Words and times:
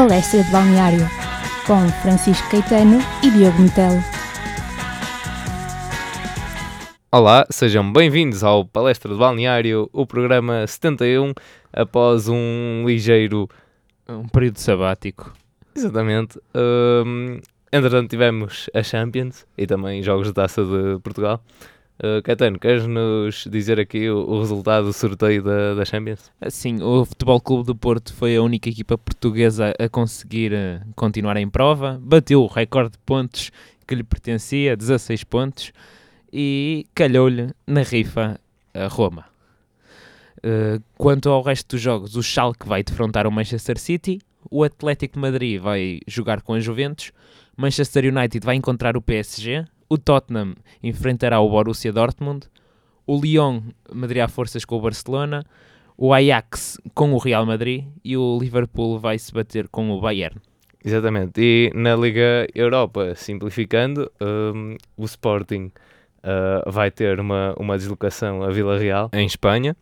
Palestra 0.00 0.42
de 0.42 0.50
Balneário, 0.50 1.06
com 1.66 1.86
Francisco 2.00 2.48
Caetano 2.48 3.00
e 3.22 3.30
Diogo 3.32 3.60
Metelo. 3.60 4.02
Olá, 7.12 7.46
sejam 7.50 7.92
bem-vindos 7.92 8.42
ao 8.42 8.64
Palestra 8.64 9.12
de 9.12 9.18
Balneário, 9.18 9.90
o 9.92 10.06
programa 10.06 10.66
71, 10.66 11.34
após 11.70 12.28
um 12.28 12.84
ligeiro. 12.86 13.46
Um 14.08 14.26
período 14.26 14.56
sabático. 14.56 15.34
Exatamente. 15.76 16.40
Um, 16.54 17.38
entretanto, 17.70 18.08
tivemos 18.08 18.70
a 18.72 18.82
Champions 18.82 19.44
e 19.58 19.66
também 19.66 20.02
jogos 20.02 20.28
de 20.28 20.32
taça 20.32 20.64
de 20.64 20.98
Portugal. 21.02 21.44
Uh, 22.02 22.22
Caetano, 22.22 22.58
queres-nos 22.58 23.46
dizer 23.50 23.78
aqui 23.78 24.08
o, 24.08 24.20
o, 24.20 24.40
resultado 24.40 24.86
do 24.86 24.92
sorteio 24.92 25.42
da, 25.42 25.74
da 25.74 25.84
Champions? 25.84 26.32
Sim, 26.48 26.82
o 26.82 27.04
Futebol 27.04 27.38
Clube 27.38 27.66
do 27.66 27.76
Porto 27.76 28.14
foi 28.14 28.36
a 28.36 28.42
única 28.42 28.70
equipa 28.70 28.96
portuguesa 28.96 29.74
a 29.78 29.86
conseguir 29.86 30.50
uh, 30.50 30.80
continuar 30.96 31.36
em 31.36 31.46
prova, 31.46 32.00
bateu 32.02 32.42
o 32.42 32.46
recorde 32.46 32.92
de 32.92 32.98
pontos 33.04 33.50
que 33.86 33.94
lhe 33.94 34.02
pertencia, 34.02 34.74
16 34.74 35.24
pontos, 35.24 35.72
e 36.32 36.86
calhou-lhe 36.94 37.50
na 37.66 37.82
rifa 37.82 38.40
a 38.72 38.86
Roma. 38.86 39.26
Uh, 40.38 40.82
quanto 40.96 41.28
ao 41.28 41.42
resto 41.42 41.76
dos 41.76 41.82
jogos, 41.82 42.16
o 42.16 42.22
Schalke 42.22 42.66
vai 42.66 42.82
defrontar 42.82 43.26
o 43.26 43.32
Manchester 43.32 43.78
City, 43.78 44.22
o 44.50 44.64
Atlético 44.64 45.16
de 45.16 45.20
Madrid 45.20 45.60
vai 45.60 46.00
jogar 46.06 46.40
com 46.40 46.54
a 46.54 46.60
Juventus, 46.60 47.12
Manchester 47.54 48.06
United 48.06 48.42
vai 48.42 48.56
encontrar 48.56 48.96
o 48.96 49.02
PSG, 49.02 49.66
o 49.90 49.98
Tottenham 49.98 50.54
enfrentará 50.82 51.40
o 51.40 51.50
Borussia 51.50 51.92
Dortmund, 51.92 52.46
o 53.06 53.20
Lyon 53.20 53.60
medirá 53.92 54.28
forças 54.28 54.64
com 54.64 54.76
o 54.76 54.80
Barcelona, 54.80 55.44
o 55.98 56.14
Ajax 56.14 56.78
com 56.94 57.12
o 57.12 57.18
Real 57.18 57.44
Madrid 57.44 57.84
e 58.04 58.16
o 58.16 58.38
Liverpool 58.40 59.00
vai 59.00 59.18
se 59.18 59.32
bater 59.34 59.68
com 59.68 59.90
o 59.90 60.00
Bayern. 60.00 60.40
Exatamente, 60.82 61.40
e 61.40 61.72
na 61.74 61.94
Liga 61.94 62.46
Europa, 62.54 63.14
simplificando, 63.14 64.10
um, 64.18 64.76
o 64.96 65.04
Sporting 65.04 65.70
uh, 66.24 66.70
vai 66.70 66.90
ter 66.90 67.20
uma, 67.20 67.54
uma 67.58 67.76
deslocação 67.76 68.42
a 68.42 68.50
Vila 68.50 68.78
Real, 68.78 69.10
em 69.12 69.26
Espanha, 69.26 69.76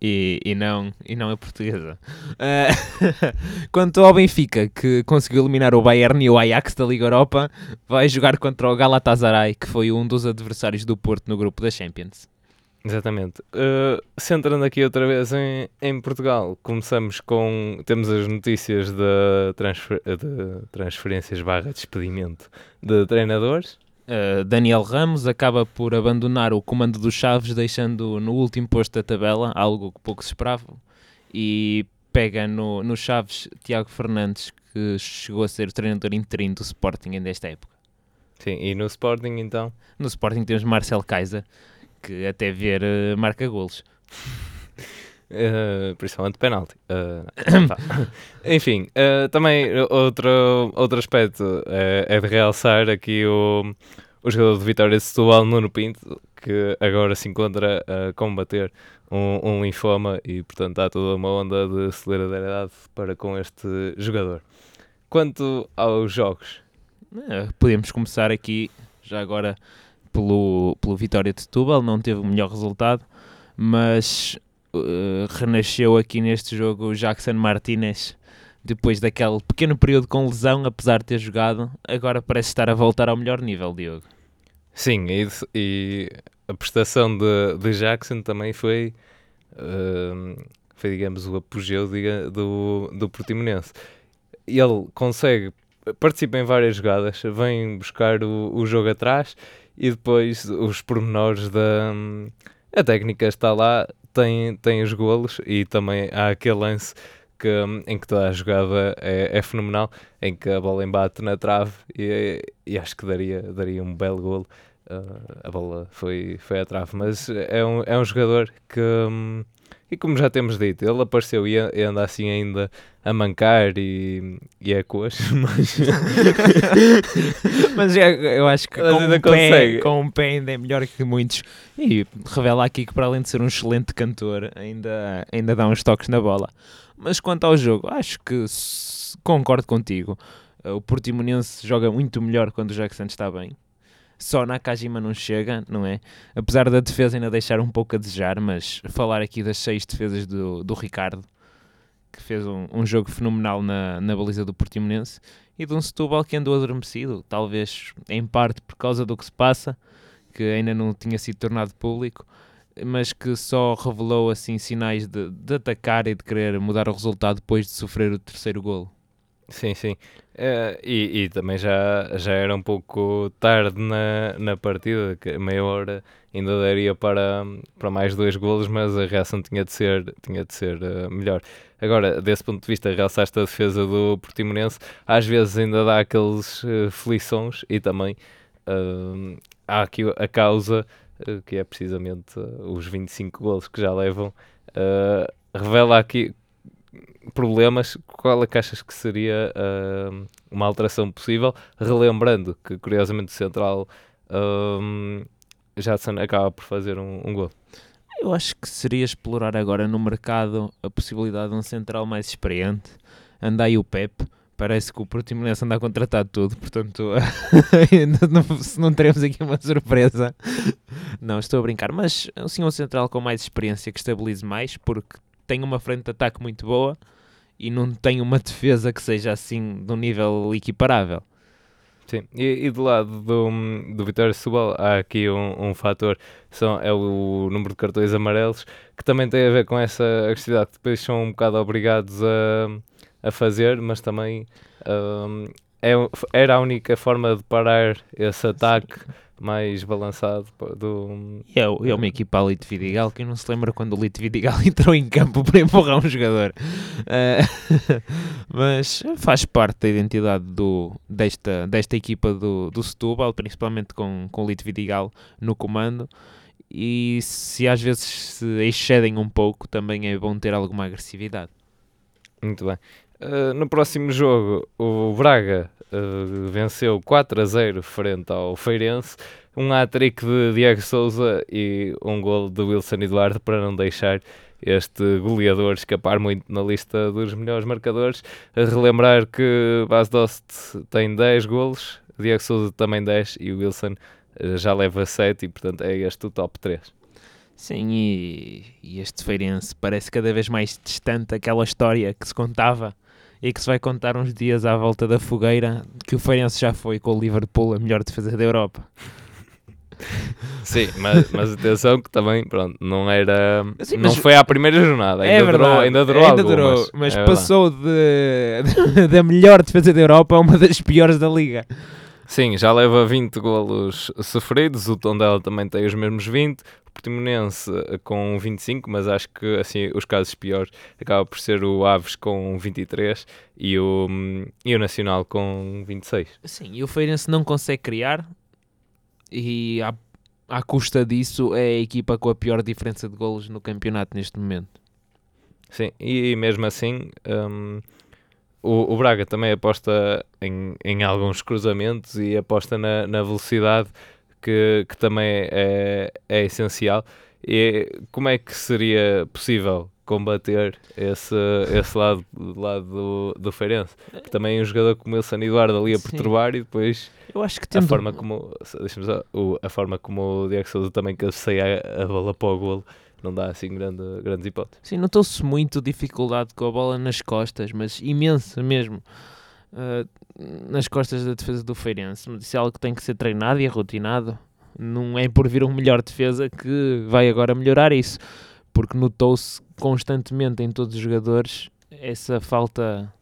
e, 0.00 0.40
e, 0.44 0.54
não, 0.54 0.92
e 1.04 1.16
não 1.16 1.30
é 1.30 1.36
portuguesa. 1.36 1.98
Uh, 2.32 3.26
quanto 3.72 4.00
ao 4.00 4.12
Benfica, 4.12 4.68
que 4.68 5.02
conseguiu 5.04 5.42
eliminar 5.42 5.74
o 5.74 5.82
Bayern 5.82 6.24
e 6.24 6.30
o 6.30 6.38
Ajax 6.38 6.74
da 6.74 6.84
Liga 6.84 7.06
Europa, 7.06 7.50
vai 7.88 8.08
jogar 8.08 8.38
contra 8.38 8.68
o 8.68 8.76
Galatasaray, 8.76 9.54
que 9.54 9.66
foi 9.66 9.90
um 9.90 10.06
dos 10.06 10.26
adversários 10.26 10.84
do 10.84 10.96
Porto 10.96 11.28
no 11.28 11.36
grupo 11.36 11.62
da 11.62 11.70
Champions. 11.70 12.28
Exatamente. 12.84 13.40
Uh, 13.52 14.00
centrando 14.16 14.64
aqui 14.64 14.84
outra 14.84 15.06
vez 15.08 15.32
em, 15.32 15.68
em 15.82 16.00
Portugal, 16.00 16.56
começamos 16.62 17.20
com. 17.20 17.80
Temos 17.84 18.08
as 18.08 18.28
notícias 18.28 18.92
de, 18.92 19.52
transfer, 19.56 20.00
de 20.04 20.68
transferências 20.70 21.42
barra 21.42 21.72
despedimento 21.72 22.48
de 22.80 23.04
treinadores. 23.06 23.76
Uh, 24.06 24.44
Daniel 24.44 24.82
Ramos 24.82 25.26
acaba 25.26 25.66
por 25.66 25.94
abandonar 25.94 26.52
o 26.52 26.62
comando 26.62 26.98
dos 26.98 27.14
Chaves, 27.14 27.54
deixando 27.54 28.20
no 28.20 28.32
último 28.32 28.68
posto 28.68 28.94
da 28.94 29.02
tabela, 29.02 29.52
algo 29.54 29.90
que 29.90 30.00
pouco 30.00 30.22
se 30.22 30.30
esperava, 30.30 30.74
e 31.34 31.84
pega 32.12 32.46
no, 32.46 32.82
no 32.84 32.96
Chaves 32.96 33.48
Tiago 33.64 33.90
Fernandes, 33.90 34.52
que 34.72 34.96
chegou 34.98 35.42
a 35.42 35.48
ser 35.48 35.68
o 35.68 35.72
treinador 35.72 36.14
interino 36.14 36.54
do 36.54 36.62
Sporting 36.62 37.20
desta 37.20 37.48
época. 37.48 37.74
Sim, 38.38 38.58
e 38.60 38.74
no 38.74 38.86
Sporting 38.86 39.38
então? 39.38 39.72
No 39.98 40.06
Sporting 40.06 40.44
temos 40.44 40.62
Marcel 40.62 41.02
Kaiser, 41.02 41.44
que 42.00 42.26
até 42.26 42.52
ver 42.52 42.82
uh, 42.82 43.18
marca 43.18 43.48
golos. 43.48 43.82
Uh, 45.28 45.96
principalmente 45.96 46.38
penalti. 46.38 46.76
Uh, 46.88 48.06
Enfim, 48.44 48.88
uh, 48.94 49.28
também 49.28 49.68
outro, 49.90 50.72
outro 50.74 50.98
aspecto 50.98 51.62
é, 51.66 52.06
é 52.08 52.20
de 52.20 52.28
realçar 52.28 52.88
aqui 52.88 53.26
o, 53.26 53.74
o 54.26 54.30
jogador 54.30 54.58
de 54.58 54.64
Vitória 54.64 54.98
de 54.98 55.04
Setúbal, 55.04 55.44
Nuno 55.44 55.70
Pinto, 55.70 56.20
que 56.34 56.76
agora 56.80 57.14
se 57.14 57.28
encontra 57.28 57.84
a 57.86 58.12
combater 58.12 58.72
um, 59.08 59.38
um 59.40 59.64
linfoma 59.64 60.18
e, 60.24 60.42
portanto, 60.42 60.80
há 60.80 60.90
toda 60.90 61.14
uma 61.14 61.30
onda 61.30 61.68
de 61.68 61.92
solidariedade 61.92 62.72
para 62.92 63.14
com 63.14 63.38
este 63.38 63.68
jogador. 63.96 64.42
Quanto 65.08 65.70
aos 65.76 66.12
jogos, 66.12 66.60
podemos 67.56 67.92
começar 67.92 68.32
aqui, 68.32 68.68
já 69.00 69.20
agora, 69.20 69.54
pelo, 70.12 70.76
pelo 70.80 70.96
Vitória 70.96 71.32
de 71.32 71.42
Setúbal, 71.42 71.80
não 71.80 72.00
teve 72.00 72.18
o 72.18 72.24
melhor 72.24 72.50
resultado, 72.50 73.04
mas 73.56 74.36
uh, 74.74 75.32
renasceu 75.38 75.96
aqui 75.96 76.20
neste 76.20 76.56
jogo 76.56 76.86
o 76.86 76.94
Jackson 76.96 77.34
Martinez 77.34 78.16
depois 78.64 78.98
daquele 78.98 79.38
pequeno 79.46 79.78
período 79.78 80.08
com 80.08 80.26
lesão, 80.26 80.64
apesar 80.64 80.98
de 80.98 81.04
ter 81.04 81.18
jogado, 81.18 81.70
agora 81.86 82.20
parece 82.20 82.48
estar 82.48 82.68
a 82.68 82.74
voltar 82.74 83.08
ao 83.08 83.16
melhor 83.16 83.40
nível, 83.40 83.72
Diogo. 83.72 84.15
Sim, 84.76 85.06
e, 85.08 85.26
e 85.54 86.10
a 86.46 86.52
prestação 86.52 87.16
de, 87.16 87.56
de, 87.58 87.72
Jackson 87.78 88.20
também 88.20 88.52
foi, 88.52 88.92
uh, 89.54 90.38
foi, 90.74 90.90
digamos, 90.90 91.26
o 91.26 91.36
apogeu 91.36 91.88
diga, 91.88 92.30
do, 92.30 92.92
do 92.92 93.08
Portimonense. 93.08 93.72
Ele 94.46 94.86
consegue, 94.92 95.50
participa 95.98 96.36
em 96.36 96.44
várias 96.44 96.76
jogadas, 96.76 97.22
vem 97.22 97.78
buscar 97.78 98.22
o, 98.22 98.54
o 98.54 98.66
jogo 98.66 98.90
atrás 98.90 99.34
e 99.78 99.90
depois 99.90 100.44
os 100.44 100.82
pormenores 100.82 101.48
da... 101.48 101.94
A 102.76 102.84
técnica 102.84 103.26
está 103.26 103.54
lá, 103.54 103.88
tem, 104.12 104.56
tem 104.58 104.82
os 104.82 104.92
golos 104.92 105.40
e 105.46 105.64
também 105.64 106.10
há 106.12 106.28
aquele 106.28 106.56
lance 106.56 106.94
que, 107.38 107.48
em 107.86 107.98
que 107.98 108.06
toda 108.06 108.28
a 108.28 108.32
jogada 108.32 108.94
é, 109.00 109.38
é 109.38 109.42
fenomenal, 109.42 109.90
em 110.20 110.34
que 110.34 110.48
a 110.50 110.60
bola 110.60 110.84
embate 110.84 111.22
na 111.22 111.36
trave 111.36 111.72
e, 111.96 112.42
e 112.66 112.78
acho 112.78 112.96
que 112.96 113.06
daria, 113.06 113.42
daria 113.42 113.82
um 113.82 113.94
belo 113.94 114.20
golo. 114.20 114.46
Uh, 114.88 115.40
a 115.42 115.50
bola 115.50 115.88
foi, 115.90 116.36
foi 116.38 116.60
à 116.60 116.66
trave, 116.66 116.94
mas 116.94 117.28
é 117.28 117.64
um, 117.64 117.82
é 117.84 117.98
um 117.98 118.04
jogador 118.04 118.52
que, 118.68 118.80
um, 118.80 119.44
e 119.90 119.96
como 119.96 120.16
já 120.16 120.28
temos 120.28 120.58
dito, 120.58 120.84
ele 120.84 121.00
apareceu 121.02 121.46
e, 121.46 121.56
anda 121.56 122.02
assim 122.02 122.28
ainda 122.28 122.70
a 123.04 123.12
mancar 123.12 123.78
e, 123.78 124.38
e 124.60 124.74
é 124.74 124.82
coxo, 124.82 125.22
mas... 125.36 125.78
mas 127.76 127.96
eu 127.96 128.48
acho 128.48 128.68
que 128.68 128.80
com 128.80 129.04
um, 129.04 129.20
pé, 129.20 129.78
com 129.78 130.00
um 130.00 130.10
pé 130.10 130.30
ainda 130.30 130.52
é 130.52 130.58
melhor 130.58 130.84
que 130.86 131.04
muitos. 131.04 131.42
E 131.78 132.04
revela 132.26 132.64
aqui 132.64 132.84
que 132.84 132.92
para 132.92 133.06
além 133.06 133.22
de 133.22 133.28
ser 133.28 133.40
um 133.40 133.46
excelente 133.46 133.94
cantor, 133.94 134.50
ainda, 134.56 135.24
ainda 135.30 135.54
dá 135.54 135.68
uns 135.68 135.84
toques 135.84 136.08
na 136.08 136.20
bola. 136.20 136.48
Mas 136.96 137.20
quanto 137.20 137.44
ao 137.44 137.56
jogo, 137.56 137.88
acho 137.92 138.18
que 138.24 138.44
concordo 139.22 139.66
contigo. 139.66 140.18
O 140.64 140.80
Portimonense 140.80 141.64
joga 141.66 141.92
muito 141.92 142.20
melhor 142.20 142.50
quando 142.50 142.72
o 142.72 142.74
Jackson 142.74 143.04
está 143.04 143.30
bem 143.30 143.56
só 144.18 144.46
Nakajima 144.46 145.00
não 145.00 145.12
chega, 145.12 145.64
não 145.68 145.84
é? 145.84 146.00
Apesar 146.34 146.70
da 146.70 146.80
defesa 146.80 147.16
ainda 147.16 147.30
deixar 147.30 147.60
um 147.60 147.70
pouco 147.70 147.96
a 147.96 147.98
desejar, 147.98 148.40
mas 148.40 148.80
falar 148.88 149.20
aqui 149.22 149.42
das 149.42 149.58
seis 149.58 149.84
defesas 149.84 150.26
do, 150.26 150.64
do 150.64 150.74
Ricardo, 150.74 151.22
que 152.12 152.22
fez 152.22 152.46
um, 152.46 152.66
um 152.72 152.86
jogo 152.86 153.10
fenomenal 153.10 153.62
na, 153.62 154.00
na 154.00 154.16
baliza 154.16 154.44
do 154.44 154.54
Portimonense, 154.54 155.20
e 155.58 155.66
de 155.66 155.74
um 155.74 155.80
Setúbal 155.80 156.24
que 156.24 156.36
andou 156.36 156.54
adormecido, 156.54 157.24
talvez 157.28 157.92
em 158.08 158.26
parte 158.26 158.60
por 158.62 158.76
causa 158.76 159.04
do 159.04 159.16
que 159.16 159.24
se 159.24 159.32
passa, 159.32 159.76
que 160.32 160.42
ainda 160.42 160.74
não 160.74 160.92
tinha 160.92 161.18
sido 161.18 161.36
tornado 161.36 161.74
público, 161.74 162.26
mas 162.84 163.12
que 163.12 163.34
só 163.36 163.74
revelou 163.74 164.30
assim 164.30 164.58
sinais 164.58 165.06
de, 165.06 165.30
de 165.30 165.54
atacar 165.54 166.06
e 166.06 166.14
de 166.14 166.22
querer 166.22 166.60
mudar 166.60 166.88
o 166.88 166.92
resultado 166.92 167.36
depois 167.36 167.66
de 167.66 167.72
sofrer 167.72 168.12
o 168.12 168.18
terceiro 168.18 168.60
golo. 168.60 168.95
Sim, 169.48 169.74
sim. 169.74 169.92
Uh, 170.34 170.76
e, 170.82 171.24
e, 171.24 171.28
também 171.28 171.56
já, 171.56 172.10
já 172.18 172.32
era 172.32 172.54
um 172.54 172.62
pouco 172.62 173.30
tarde 173.38 173.80
na, 173.80 174.36
na 174.38 174.56
partida, 174.56 175.16
que 175.16 175.38
meia 175.38 175.64
hora 175.64 176.02
ainda 176.34 176.60
daria 176.60 176.94
para, 176.94 177.44
para 177.78 177.90
mais 177.90 178.14
dois 178.16 178.34
golos, 178.36 178.66
mas 178.66 178.96
a 178.98 179.06
reação 179.06 179.40
tinha 179.40 179.64
de 179.64 179.72
ser, 179.72 180.14
tinha 180.20 180.44
de 180.44 180.52
ser 180.52 180.82
uh, 180.82 181.10
melhor. 181.10 181.40
Agora, 181.80 182.20
desse 182.20 182.42
ponto 182.42 182.60
de 182.60 182.66
vista, 182.66 182.92
realçaste 182.92 183.38
a 183.38 183.42
defesa 183.42 183.86
do 183.86 184.18
Portimonense, 184.18 184.78
às 185.06 185.24
vezes 185.24 185.56
ainda 185.58 185.84
dá 185.84 186.00
aqueles 186.00 186.64
uh, 186.64 186.90
flições 186.90 187.64
e 187.68 187.78
também 187.78 188.16
uh, 188.66 189.38
há 189.66 189.82
aqui 189.82 190.02
a 190.16 190.28
causa, 190.28 190.84
que 191.46 191.56
é 191.56 191.64
precisamente 191.64 192.38
os 192.38 192.86
25 192.86 193.42
golos 193.42 193.68
que 193.68 193.80
já 193.80 193.90
levam, 193.90 194.34
revela 195.54 195.98
aqui 195.98 196.34
problemas, 197.34 197.96
qual 198.06 198.42
é 198.42 198.46
que 198.46 198.58
achas 198.58 198.82
que 198.82 198.94
seria 198.94 199.52
uh, 199.54 200.26
uma 200.50 200.66
alteração 200.66 201.10
possível? 201.10 201.54
Relembrando 201.78 202.56
que, 202.64 202.78
curiosamente, 202.78 203.32
o 203.32 203.34
Central 203.34 203.88
um, 204.30 205.24
Jadson 205.76 206.18
acaba 206.18 206.50
por 206.50 206.64
fazer 206.64 206.98
um, 206.98 207.22
um 207.24 207.34
gol. 207.34 207.50
Eu 208.20 208.32
acho 208.32 208.54
que 208.56 208.68
seria 208.68 209.04
explorar 209.04 209.56
agora 209.56 209.86
no 209.86 209.98
mercado 209.98 210.72
a 210.82 210.88
possibilidade 210.88 211.50
de 211.50 211.58
um 211.58 211.62
central 211.62 212.06
mais 212.06 212.26
experiente. 212.28 212.90
Anda 213.42 213.64
aí 213.64 213.76
o 213.76 213.84
Pep, 213.84 214.26
parece 214.56 214.90
que 214.90 215.02
o 215.02 215.06
Portimonense 215.06 215.62
anda 215.64 215.74
a 215.74 215.80
contratar 215.80 216.24
tudo, 216.24 216.56
portanto, 216.56 217.12
se 218.62 218.80
não 218.80 218.92
teremos 218.92 219.22
aqui 219.22 219.42
uma 219.42 219.60
surpresa. 219.60 220.34
Não, 221.20 221.38
estou 221.38 221.60
a 221.60 221.62
brincar, 221.62 221.92
mas 221.92 222.30
sim 222.48 222.64
um 222.64 222.70
central 222.70 223.08
com 223.10 223.20
mais 223.20 223.42
experiência 223.42 223.92
que 223.92 223.98
estabilize 223.98 224.44
mais, 224.44 224.78
porque 224.78 225.18
tem 225.46 225.62
uma 225.62 225.78
frente 225.78 226.04
de 226.04 226.10
ataque 226.10 226.42
muito 226.42 226.66
boa 226.66 226.98
e 227.58 227.70
não 227.70 227.92
tem 227.94 228.20
uma 228.20 228.38
defesa 228.38 228.92
que 228.92 229.02
seja 229.02 229.32
assim 229.32 229.84
de 229.84 229.92
um 229.92 229.96
nível 229.96 230.54
equiparável. 230.54 231.22
Sim, 232.06 232.22
e, 232.32 232.66
e 232.66 232.70
do 232.70 232.82
lado 232.82 233.20
do, 233.20 233.50
do 233.96 234.04
Vitória 234.04 234.32
Setúbal 234.32 234.76
há 234.78 234.98
aqui 234.98 235.28
um, 235.28 235.70
um 235.70 235.74
fator, 235.74 236.16
são, 236.48 236.80
é 236.80 236.92
o 236.92 237.48
número 237.50 237.70
de 237.70 237.76
cartões 237.76 238.14
amarelos, 238.14 238.64
que 238.96 239.02
também 239.02 239.28
tem 239.28 239.48
a 239.48 239.50
ver 239.50 239.64
com 239.64 239.76
essa 239.76 240.04
agressividade, 240.24 240.66
que 240.66 240.72
depois 240.74 241.00
são 241.00 241.24
um 241.24 241.30
bocado 241.30 241.56
obrigados 241.56 242.22
a, 242.22 242.68
a 243.24 243.30
fazer, 243.32 243.80
mas 243.80 244.00
também 244.00 244.46
um, 244.86 245.46
é, 245.82 245.92
era 246.32 246.54
a 246.54 246.60
única 246.60 246.96
forma 246.96 247.36
de 247.36 247.42
parar 247.44 247.96
esse 248.16 248.46
ataque. 248.46 248.94
Mais 249.38 249.84
balançado 249.84 250.46
do... 250.78 251.42
É, 251.54 251.60
é 251.60 251.94
uma 251.94 252.06
equipa 252.06 252.40
ali 252.40 252.56
de 252.56 252.66
Vidigal, 252.66 253.10
que 253.10 253.22
não 253.22 253.36
se 253.36 253.50
lembra 253.50 253.70
quando 253.70 253.94
o 253.94 254.00
Lito 254.00 254.18
Vidigal 254.18 254.54
entrou 254.64 254.94
em 254.94 255.10
campo 255.10 255.44
para 255.44 255.60
empurrar 255.60 255.98
um 255.98 256.08
jogador. 256.08 256.54
Uh, 257.00 258.02
mas 258.48 259.02
faz 259.18 259.44
parte 259.44 259.76
da 259.80 259.88
identidade 259.88 260.42
do, 260.42 260.98
desta, 261.06 261.66
desta 261.66 261.94
equipa 261.96 262.32
do, 262.32 262.70
do 262.70 262.82
Setúbal, 262.82 263.34
principalmente 263.34 263.92
com, 263.92 264.26
com 264.32 264.42
o 264.42 264.48
Lito 264.48 264.64
Vidigal 264.64 265.12
no 265.38 265.54
comando. 265.54 266.08
E 266.70 267.18
se 267.20 267.68
às 267.68 267.82
vezes 267.82 268.04
se 268.04 268.46
excedem 268.66 269.18
um 269.18 269.28
pouco, 269.28 269.68
também 269.68 270.08
é 270.08 270.18
bom 270.18 270.38
ter 270.38 270.54
alguma 270.54 270.86
agressividade. 270.86 271.50
Muito 272.42 272.64
bem. 272.64 272.78
Uh, 273.20 273.54
no 273.54 273.68
próximo 273.68 274.12
jogo, 274.12 274.68
o 274.78 275.14
Braga 275.14 275.70
uh, 275.92 276.48
venceu 276.50 277.00
4 277.02 277.40
a 277.40 277.44
0 277.44 277.82
frente 277.82 278.30
ao 278.30 278.54
Feirense. 278.56 279.16
Um 279.56 279.72
hat-trick 279.72 280.24
de 280.24 280.52
Diego 280.54 280.82
Souza 280.82 281.42
e 281.50 281.94
um 282.04 282.20
gol 282.20 282.50
de 282.50 282.60
Wilson 282.60 282.96
Eduardo 282.96 283.40
para 283.40 283.60
não 283.60 283.74
deixar 283.74 284.20
este 284.60 285.18
goleador 285.18 285.74
escapar 285.74 286.18
muito 286.18 286.44
na 286.52 286.62
lista 286.62 287.10
dos 287.10 287.32
melhores 287.32 287.64
marcadores. 287.64 288.22
A 288.54 288.64
relembrar 288.64 289.26
que 289.26 289.86
Bas 289.88 290.10
Dost 290.10 290.44
tem 290.90 291.16
10 291.16 291.46
golos, 291.46 292.00
Diego 292.18 292.42
Souza 292.42 292.70
também 292.72 293.02
10 293.02 293.38
e 293.40 293.52
o 293.52 293.58
Wilson 293.58 293.94
já 294.56 294.74
leva 294.74 295.06
7 295.06 295.46
e 295.46 295.48
portanto 295.48 295.82
é 295.82 295.96
este 295.96 296.26
o 296.26 296.30
top 296.30 296.58
3. 296.58 296.80
Sim, 297.56 297.88
e, 297.90 298.66
e 298.82 299.00
este 299.00 299.24
Feirense 299.24 299.74
parece 299.74 300.10
cada 300.10 300.30
vez 300.34 300.50
mais 300.50 300.78
distante 300.84 301.28
daquela 301.28 301.64
história 301.64 302.12
que 302.12 302.28
se 302.28 302.34
contava 302.34 302.94
e 303.46 303.52
que 303.52 303.60
se 303.60 303.66
vai 303.68 303.78
contar 303.78 304.16
uns 304.16 304.34
dias 304.34 304.66
à 304.66 304.76
volta 304.76 305.06
da 305.06 305.20
fogueira 305.20 305.82
que 306.04 306.16
o 306.16 306.18
Feirense 306.18 306.60
já 306.60 306.72
foi 306.72 306.98
com 306.98 307.16
o 307.16 307.20
Liverpool 307.20 307.74
a 307.74 307.78
melhor 307.78 308.02
defesa 308.02 308.36
da 308.36 308.42
Europa. 308.42 308.84
Sim, 310.64 310.88
mas, 310.98 311.30
mas 311.30 311.52
atenção 311.52 312.02
que 312.02 312.10
também, 312.10 312.44
pronto, 312.44 312.76
não 312.80 313.08
era. 313.08 313.64
Sim, 313.82 313.98
não 313.98 314.12
foi 314.12 314.34
à 314.34 314.42
primeira 314.42 314.84
jornada, 314.84 315.22
ainda, 315.22 315.32
é 315.32 315.44
verdade, 315.44 315.62
durou, 315.62 315.80
ainda 315.80 316.04
durou 316.04 316.26
ainda 316.26 316.42
algumas, 316.42 316.56
durou, 316.56 316.90
mas 316.92 317.16
é 317.16 317.24
passou 317.24 317.70
de, 317.70 319.06
da 319.08 319.22
melhor 319.22 319.62
defesa 319.62 319.92
da 319.92 320.00
Europa 320.00 320.34
a 320.34 320.40
uma 320.40 320.58
das 320.58 320.80
piores 320.80 321.16
da 321.16 321.28
liga. 321.28 321.64
Sim, 322.26 322.58
já 322.58 322.72
leva 322.72 323.06
20 323.06 323.38
golos 323.38 324.10
sofridos, 324.22 324.88
o 324.88 324.96
Tondela 324.96 325.40
também 325.40 325.68
tem 325.68 325.86
os 325.86 325.94
mesmos 325.94 326.26
20, 326.26 326.64
Portimonense 326.96 327.70
com 328.02 328.38
25, 328.38 328.88
mas 328.90 329.06
acho 329.06 329.28
que 329.28 329.56
assim 329.56 329.90
os 329.94 330.06
casos 330.06 330.34
piores 330.34 330.70
acaba 330.98 331.26
por 331.26 331.38
ser 331.38 331.62
o 331.62 331.84
Aves 331.84 332.16
com 332.16 332.58
23 332.58 333.26
e 333.56 333.78
o, 333.78 334.08
e 334.64 334.74
o 334.74 334.78
Nacional 334.78 335.24
com 335.24 335.84
26. 335.86 336.28
Sim, 336.44 336.70
e 336.72 336.82
o 336.82 336.86
Feirense 336.86 337.30
não 337.30 337.44
consegue 337.44 337.82
criar 337.82 338.26
e 339.30 339.82
à, 339.82 339.94
à 340.48 340.62
custa 340.62 341.04
disso 341.04 341.54
é 341.54 341.66
a 341.66 341.80
equipa 341.80 342.16
com 342.16 342.30
a 342.30 342.34
pior 342.34 342.62
diferença 342.62 343.08
de 343.08 343.16
golos 343.16 343.48
no 343.48 343.60
campeonato 343.60 344.16
neste 344.16 344.38
momento. 344.38 344.80
Sim, 345.68 345.90
e 346.00 346.34
mesmo 346.36 346.64
assim 346.64 347.10
um, 347.28 347.80
o, 348.62 348.94
o, 348.94 348.96
Braga 348.96 349.26
também 349.26 349.52
aposta 349.52 350.24
em, 350.40 350.74
em 350.84 351.02
alguns 351.02 351.42
cruzamentos 351.42 352.18
e 352.18 352.36
aposta 352.36 352.78
na, 352.78 353.06
na 353.06 353.22
velocidade 353.22 353.90
que, 354.46 354.86
que 354.88 354.96
também 354.96 355.48
é, 355.50 356.12
é 356.28 356.44
essencial. 356.44 357.04
E 357.44 357.90
como 358.12 358.28
é 358.28 358.38
que 358.38 358.54
seria 358.54 359.28
possível 359.32 359.90
combater 360.04 360.78
esse, 360.96 361.34
esse 361.76 361.98
lado, 361.98 362.24
lado 362.32 362.84
do, 362.86 363.34
do 363.40 363.50
Feirense? 363.50 363.96
Que 364.22 364.30
também 364.30 364.60
um 364.60 364.64
jogador 364.64 364.94
como 364.94 365.16
Wilson 365.16 365.42
Eduardo 365.42 365.76
ali 365.76 365.94
a 365.94 365.98
perturbar 365.98 366.52
Sim. 366.52 366.58
e 366.58 366.60
depois 366.60 367.10
Eu 367.34 367.42
acho 367.42 367.60
que 367.60 367.76
a 367.76 367.82
forma 367.82 368.12
como 368.12 368.52
a 369.60 369.68
forma 369.68 369.98
como 369.98 370.44
o 370.44 370.48
Diego 370.48 370.68
Souza 370.68 370.92
também 370.92 371.16
cabeceia 371.16 371.82
a, 371.84 372.04
a 372.04 372.06
bola 372.06 372.32
para 372.32 372.48
o 372.48 372.58
golo 372.58 372.84
não 373.22 373.34
dá 373.34 373.46
assim 373.46 373.74
grande, 373.74 374.02
grandes 374.22 374.46
hipóteses. 374.46 374.78
Sim, 374.84 374.98
notou-se 374.98 375.44
muito 375.44 375.80
dificuldade 375.80 376.54
com 376.54 376.66
a 376.66 376.70
bola 376.70 376.98
nas 376.98 377.20
costas, 377.20 377.72
mas 377.72 378.00
imensa 378.00 378.62
mesmo. 378.62 379.02
Uh, 379.72 380.08
nas 380.70 380.88
costas 380.88 381.24
da 381.24 381.34
defesa 381.34 381.62
do 381.62 381.74
Feirense. 381.74 382.30
Isso 382.36 382.56
é 382.56 382.60
algo 382.60 382.72
que 382.72 382.80
tem 382.80 382.94
que 382.94 383.02
ser 383.02 383.14
treinado 383.14 383.60
e 383.60 383.66
rotinado. 383.66 384.38
Não 384.78 385.18
é 385.18 385.28
por 385.28 385.48
vir 385.48 385.64
um 385.64 385.72
melhor 385.72 386.02
defesa 386.02 386.48
que 386.48 387.04
vai 387.08 387.28
agora 387.28 387.54
melhorar 387.54 387.92
isso, 387.92 388.18
porque 388.72 388.96
notou-se 388.96 389.60
constantemente 389.80 390.62
em 390.62 390.70
todos 390.70 390.94
os 390.94 391.00
jogadores 391.00 391.70
essa 391.90 392.40
falta 392.40 393.12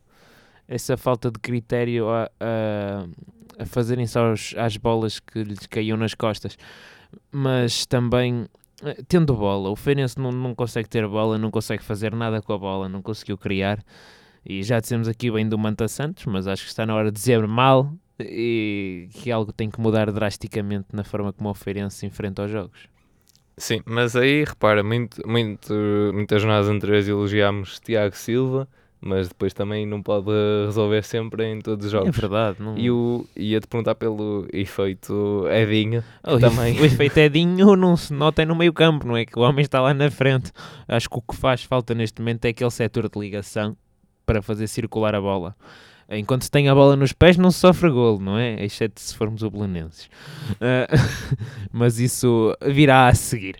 essa 0.67 0.97
falta 0.97 1.31
de 1.31 1.39
critério 1.39 2.09
a, 2.09 2.31
a, 2.41 3.63
a 3.63 3.67
fazerem-se 3.67 4.19
às 4.57 4.77
bolas 4.77 5.21
que 5.21 5.43
lhes 5.43 5.67
caíam 5.67 5.97
nas 5.97 6.15
costas. 6.15 6.57
Mas 7.31 7.87
também, 7.87 8.47
eh, 8.83 9.03
tendo 9.07 9.35
bola, 9.35 9.71
o 9.71 9.77
Feirense 9.77 10.19
não, 10.19 10.33
não 10.33 10.55
consegue 10.55 10.89
ter 10.89 11.07
bola, 11.07 11.39
não 11.39 11.51
consegue 11.51 11.83
fazer 11.83 12.15
nada 12.15 12.41
com 12.41 12.53
a 12.53 12.59
bola, 12.59 12.89
não 12.89 13.03
conseguiu 13.03 13.37
criar. 13.37 13.85
E 14.47 14.63
já 14.63 14.79
dissemos 14.79 15.09
aqui 15.09 15.31
bem 15.31 15.49
do 15.49 15.59
Manta 15.59 15.89
Santos, 15.89 16.27
mas 16.27 16.47
acho 16.47 16.63
que 16.65 16.69
está 16.69 16.85
na 16.85 16.95
hora 16.95 17.11
de 17.11 17.19
dizer 17.19 17.47
mal 17.47 17.93
e 18.21 19.09
que 19.13 19.31
algo 19.31 19.53
tem 19.53 19.71
que 19.71 19.81
mudar 19.81 20.11
drasticamente 20.13 20.89
na 20.93 21.03
forma 21.03 21.33
como 21.33 21.49
o 21.49 21.55
Feirense 21.55 21.97
se 21.97 22.07
enfrenta 22.07 22.43
aos 22.43 22.51
jogos. 22.51 22.89
Sim, 23.57 23.81
mas 23.87 24.17
aí 24.17 24.45
repara, 24.45 24.83
muito, 24.83 25.27
muito, 25.27 25.73
muitas 26.13 26.43
jornadas 26.43 26.69
anteriores 26.69 27.09
elogiámos 27.09 27.79
Tiago 27.81 28.17
Silva, 28.17 28.69
mas 29.01 29.29
depois 29.29 29.55
também 29.55 29.87
não 29.87 30.03
pode 30.03 30.31
resolver 30.67 31.03
sempre 31.05 31.45
em 31.45 31.61
todos 31.61 31.87
os 31.87 31.93
jogos. 31.93 32.09
É 32.09 32.13
verdade. 32.13 32.57
Não... 32.61 32.77
E 32.77 32.91
o, 32.91 33.27
ia-te 33.37 33.67
perguntar 33.67 33.95
pelo 33.95 34.47
efeito 34.53 35.47
Edinho. 35.49 36.03
Oh, 36.27 36.39
também. 36.39 36.79
O 36.81 36.85
efeito 36.85 37.19
Edinho 37.19 37.77
não 37.77 37.97
se 37.97 38.13
nota 38.13 38.45
no 38.45 38.57
meio 38.57 38.73
campo, 38.73 39.07
não 39.07 39.17
é? 39.17 39.25
Que 39.25 39.39
o 39.39 39.43
homem 39.43 39.63
está 39.63 39.81
lá 39.81 39.95
na 39.95 40.11
frente. 40.11 40.51
Acho 40.89 41.09
que 41.09 41.19
o 41.19 41.23
que 41.23 41.37
faz 41.37 41.63
falta 41.63 41.95
neste 41.95 42.21
momento 42.21 42.47
é 42.47 42.49
aquele 42.49 42.71
setor 42.71 43.09
de 43.09 43.19
ligação 43.19 43.77
para 44.25 44.43
fazer 44.43 44.67
circular 44.67 45.15
a 45.15 45.21
bola. 45.21 45.55
Enquanto 46.09 46.51
tem 46.51 46.69
a 46.69 46.75
bola 46.75 46.97
nos 46.97 47.13
pés, 47.13 47.37
não 47.37 47.51
se 47.51 47.61
sofre 47.61 47.91
golo, 47.91 48.21
não 48.21 48.37
é? 48.37 48.63
Exceto 48.63 49.01
se 49.01 49.17
formos 49.17 49.43
o. 49.43 49.49
Uh, 49.49 49.53
mas 51.73 51.99
isso 51.99 52.55
virá 52.63 53.09
a 53.09 53.15
seguir. 53.15 53.57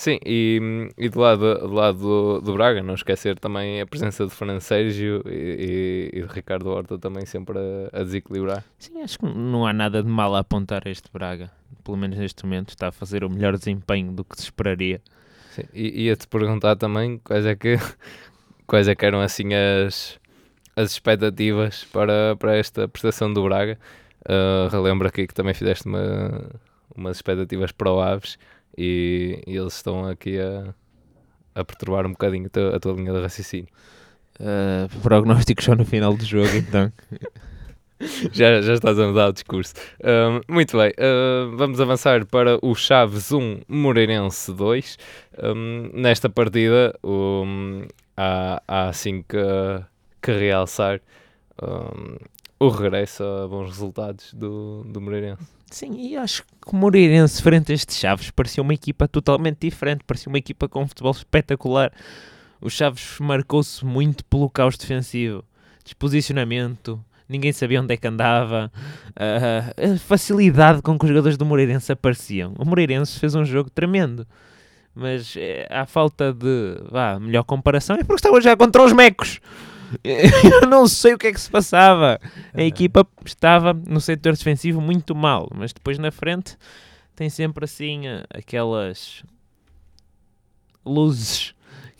Sim, 0.00 0.18
e, 0.24 0.88
e 0.96 1.10
do 1.10 1.20
lado, 1.20 1.58
do, 1.58 1.74
lado 1.74 1.98
do, 1.98 2.40
do, 2.40 2.54
Braga, 2.54 2.82
não 2.82 2.94
esquecer 2.94 3.38
também 3.38 3.82
a 3.82 3.86
presença 3.86 4.24
de 4.24 4.30
Fernando 4.30 4.62
Sérgio 4.62 5.22
e, 5.26 6.08
e, 6.14 6.18
e 6.18 6.22
de 6.22 6.32
Ricardo 6.32 6.70
Horta 6.70 6.98
também 6.98 7.26
sempre 7.26 7.58
a, 7.58 8.00
a, 8.00 8.02
desequilibrar. 8.02 8.64
Sim, 8.78 9.02
acho 9.02 9.18
que 9.18 9.26
não 9.26 9.66
há 9.66 9.74
nada 9.74 10.02
de 10.02 10.08
mal 10.08 10.34
a 10.34 10.38
apontar 10.38 10.86
este 10.86 11.10
Braga. 11.12 11.50
Pelo 11.84 11.98
menos 11.98 12.16
neste 12.16 12.44
momento 12.44 12.70
está 12.70 12.88
a 12.88 12.92
fazer 12.92 13.24
o 13.24 13.28
melhor 13.28 13.58
desempenho 13.58 14.10
do 14.10 14.24
que 14.24 14.36
se 14.36 14.44
esperaria. 14.44 15.02
Sim, 15.50 15.64
e 15.74 16.04
ia-te 16.04 16.26
perguntar 16.26 16.76
também 16.76 17.18
quais 17.18 17.44
é 17.44 17.54
que 17.54 17.76
quais 18.70 18.86
é 18.86 18.94
que 18.94 19.04
eram 19.04 19.20
assim 19.20 19.48
as, 19.52 20.16
as 20.76 20.92
expectativas 20.92 21.82
para, 21.92 22.36
para 22.36 22.56
esta 22.56 22.86
prestação 22.86 23.32
do 23.32 23.42
Braga. 23.42 23.76
Uh, 24.20 24.68
relembro 24.70 25.08
aqui 25.08 25.26
que 25.26 25.34
também 25.34 25.52
fizeste 25.52 25.86
uma, 25.86 26.48
umas 26.94 27.16
expectativas 27.16 27.72
para 27.72 27.90
o 27.90 28.00
Aves 28.00 28.38
e, 28.78 29.42
e 29.44 29.56
eles 29.56 29.74
estão 29.74 30.06
aqui 30.06 30.38
a, 30.38 30.72
a 31.52 31.64
perturbar 31.64 32.06
um 32.06 32.10
bocadinho 32.10 32.46
a 32.46 32.48
tua, 32.48 32.76
a 32.76 32.78
tua 32.78 32.92
linha 32.92 33.12
de 33.12 33.20
raciocínio. 33.20 33.66
Uh, 34.38 35.00
prognóstico 35.00 35.64
só 35.64 35.74
no 35.74 35.84
final 35.84 36.16
do 36.16 36.24
jogo, 36.24 36.54
então. 36.54 36.92
já, 38.30 38.62
já 38.62 38.74
estás 38.74 39.00
a 39.00 39.06
mudar 39.08 39.30
o 39.30 39.32
discurso. 39.32 39.74
Uh, 39.98 40.40
muito 40.48 40.78
bem, 40.78 40.90
uh, 40.90 41.56
vamos 41.56 41.80
avançar 41.80 42.24
para 42.24 42.56
o 42.62 42.72
Chaves 42.76 43.32
1, 43.32 43.62
Moreirense 43.66 44.52
2. 44.52 44.96
Um, 45.42 45.90
nesta 45.92 46.28
partida, 46.30 46.96
um, 47.02 47.82
há, 48.20 48.62
há 48.68 48.88
assim 48.88 49.22
que, 49.22 49.38
que 50.20 50.32
realçar 50.32 51.00
um, 51.62 52.16
o 52.58 52.68
regresso 52.68 53.24
a 53.24 53.48
bons 53.48 53.68
resultados 53.68 54.34
do, 54.34 54.84
do 54.84 55.00
Moreirense. 55.00 55.42
Sim, 55.70 55.94
e 55.98 56.16
acho 56.16 56.42
que 56.42 56.72
o 56.72 56.76
Moreirense, 56.76 57.42
frente 57.42 57.72
a 57.72 57.74
estes 57.74 57.96
Chaves, 57.96 58.30
parecia 58.30 58.62
uma 58.62 58.74
equipa 58.74 59.08
totalmente 59.08 59.58
diferente, 59.60 60.04
parecia 60.04 60.28
uma 60.28 60.38
equipa 60.38 60.68
com 60.68 60.82
um 60.82 60.88
futebol 60.88 61.12
espetacular. 61.12 61.92
O 62.60 62.68
Chaves 62.68 63.18
marcou-se 63.20 63.84
muito 63.84 64.24
pelo 64.24 64.50
caos 64.50 64.76
defensivo, 64.76 65.44
desposicionamento, 65.82 67.02
ninguém 67.28 67.52
sabia 67.52 67.80
onde 67.80 67.94
é 67.94 67.96
que 67.96 68.06
andava, 68.06 68.70
a 69.16 69.96
facilidade 69.98 70.82
com 70.82 70.98
que 70.98 71.04
os 71.04 71.08
jogadores 71.08 71.38
do 71.38 71.46
Moreirense 71.46 71.92
apareciam. 71.92 72.52
O 72.58 72.66
Moreirense 72.66 73.18
fez 73.18 73.34
um 73.34 73.44
jogo 73.44 73.70
tremendo 73.70 74.26
mas 74.94 75.34
é, 75.36 75.66
à 75.70 75.86
falta 75.86 76.32
de 76.32 76.76
vá, 76.90 77.18
melhor 77.18 77.44
comparação 77.44 77.96
é 77.96 78.04
porque 78.04 78.14
estava 78.14 78.40
já 78.40 78.56
contra 78.56 78.82
os 78.82 78.92
mecos. 78.92 79.40
Eu 80.04 80.68
não 80.68 80.86
sei 80.86 81.14
o 81.14 81.18
que 81.18 81.26
é 81.26 81.32
que 81.32 81.40
se 81.40 81.50
passava. 81.50 82.20
A 82.54 82.62
equipa 82.62 83.06
estava 83.24 83.72
no 83.72 84.00
setor 84.00 84.36
defensivo 84.36 84.80
muito 84.80 85.14
mal, 85.14 85.48
mas 85.54 85.72
depois 85.72 85.98
na 85.98 86.10
frente 86.10 86.56
tem 87.16 87.28
sempre 87.28 87.64
assim 87.64 88.02
aquelas 88.32 89.24
luzes 90.84 91.54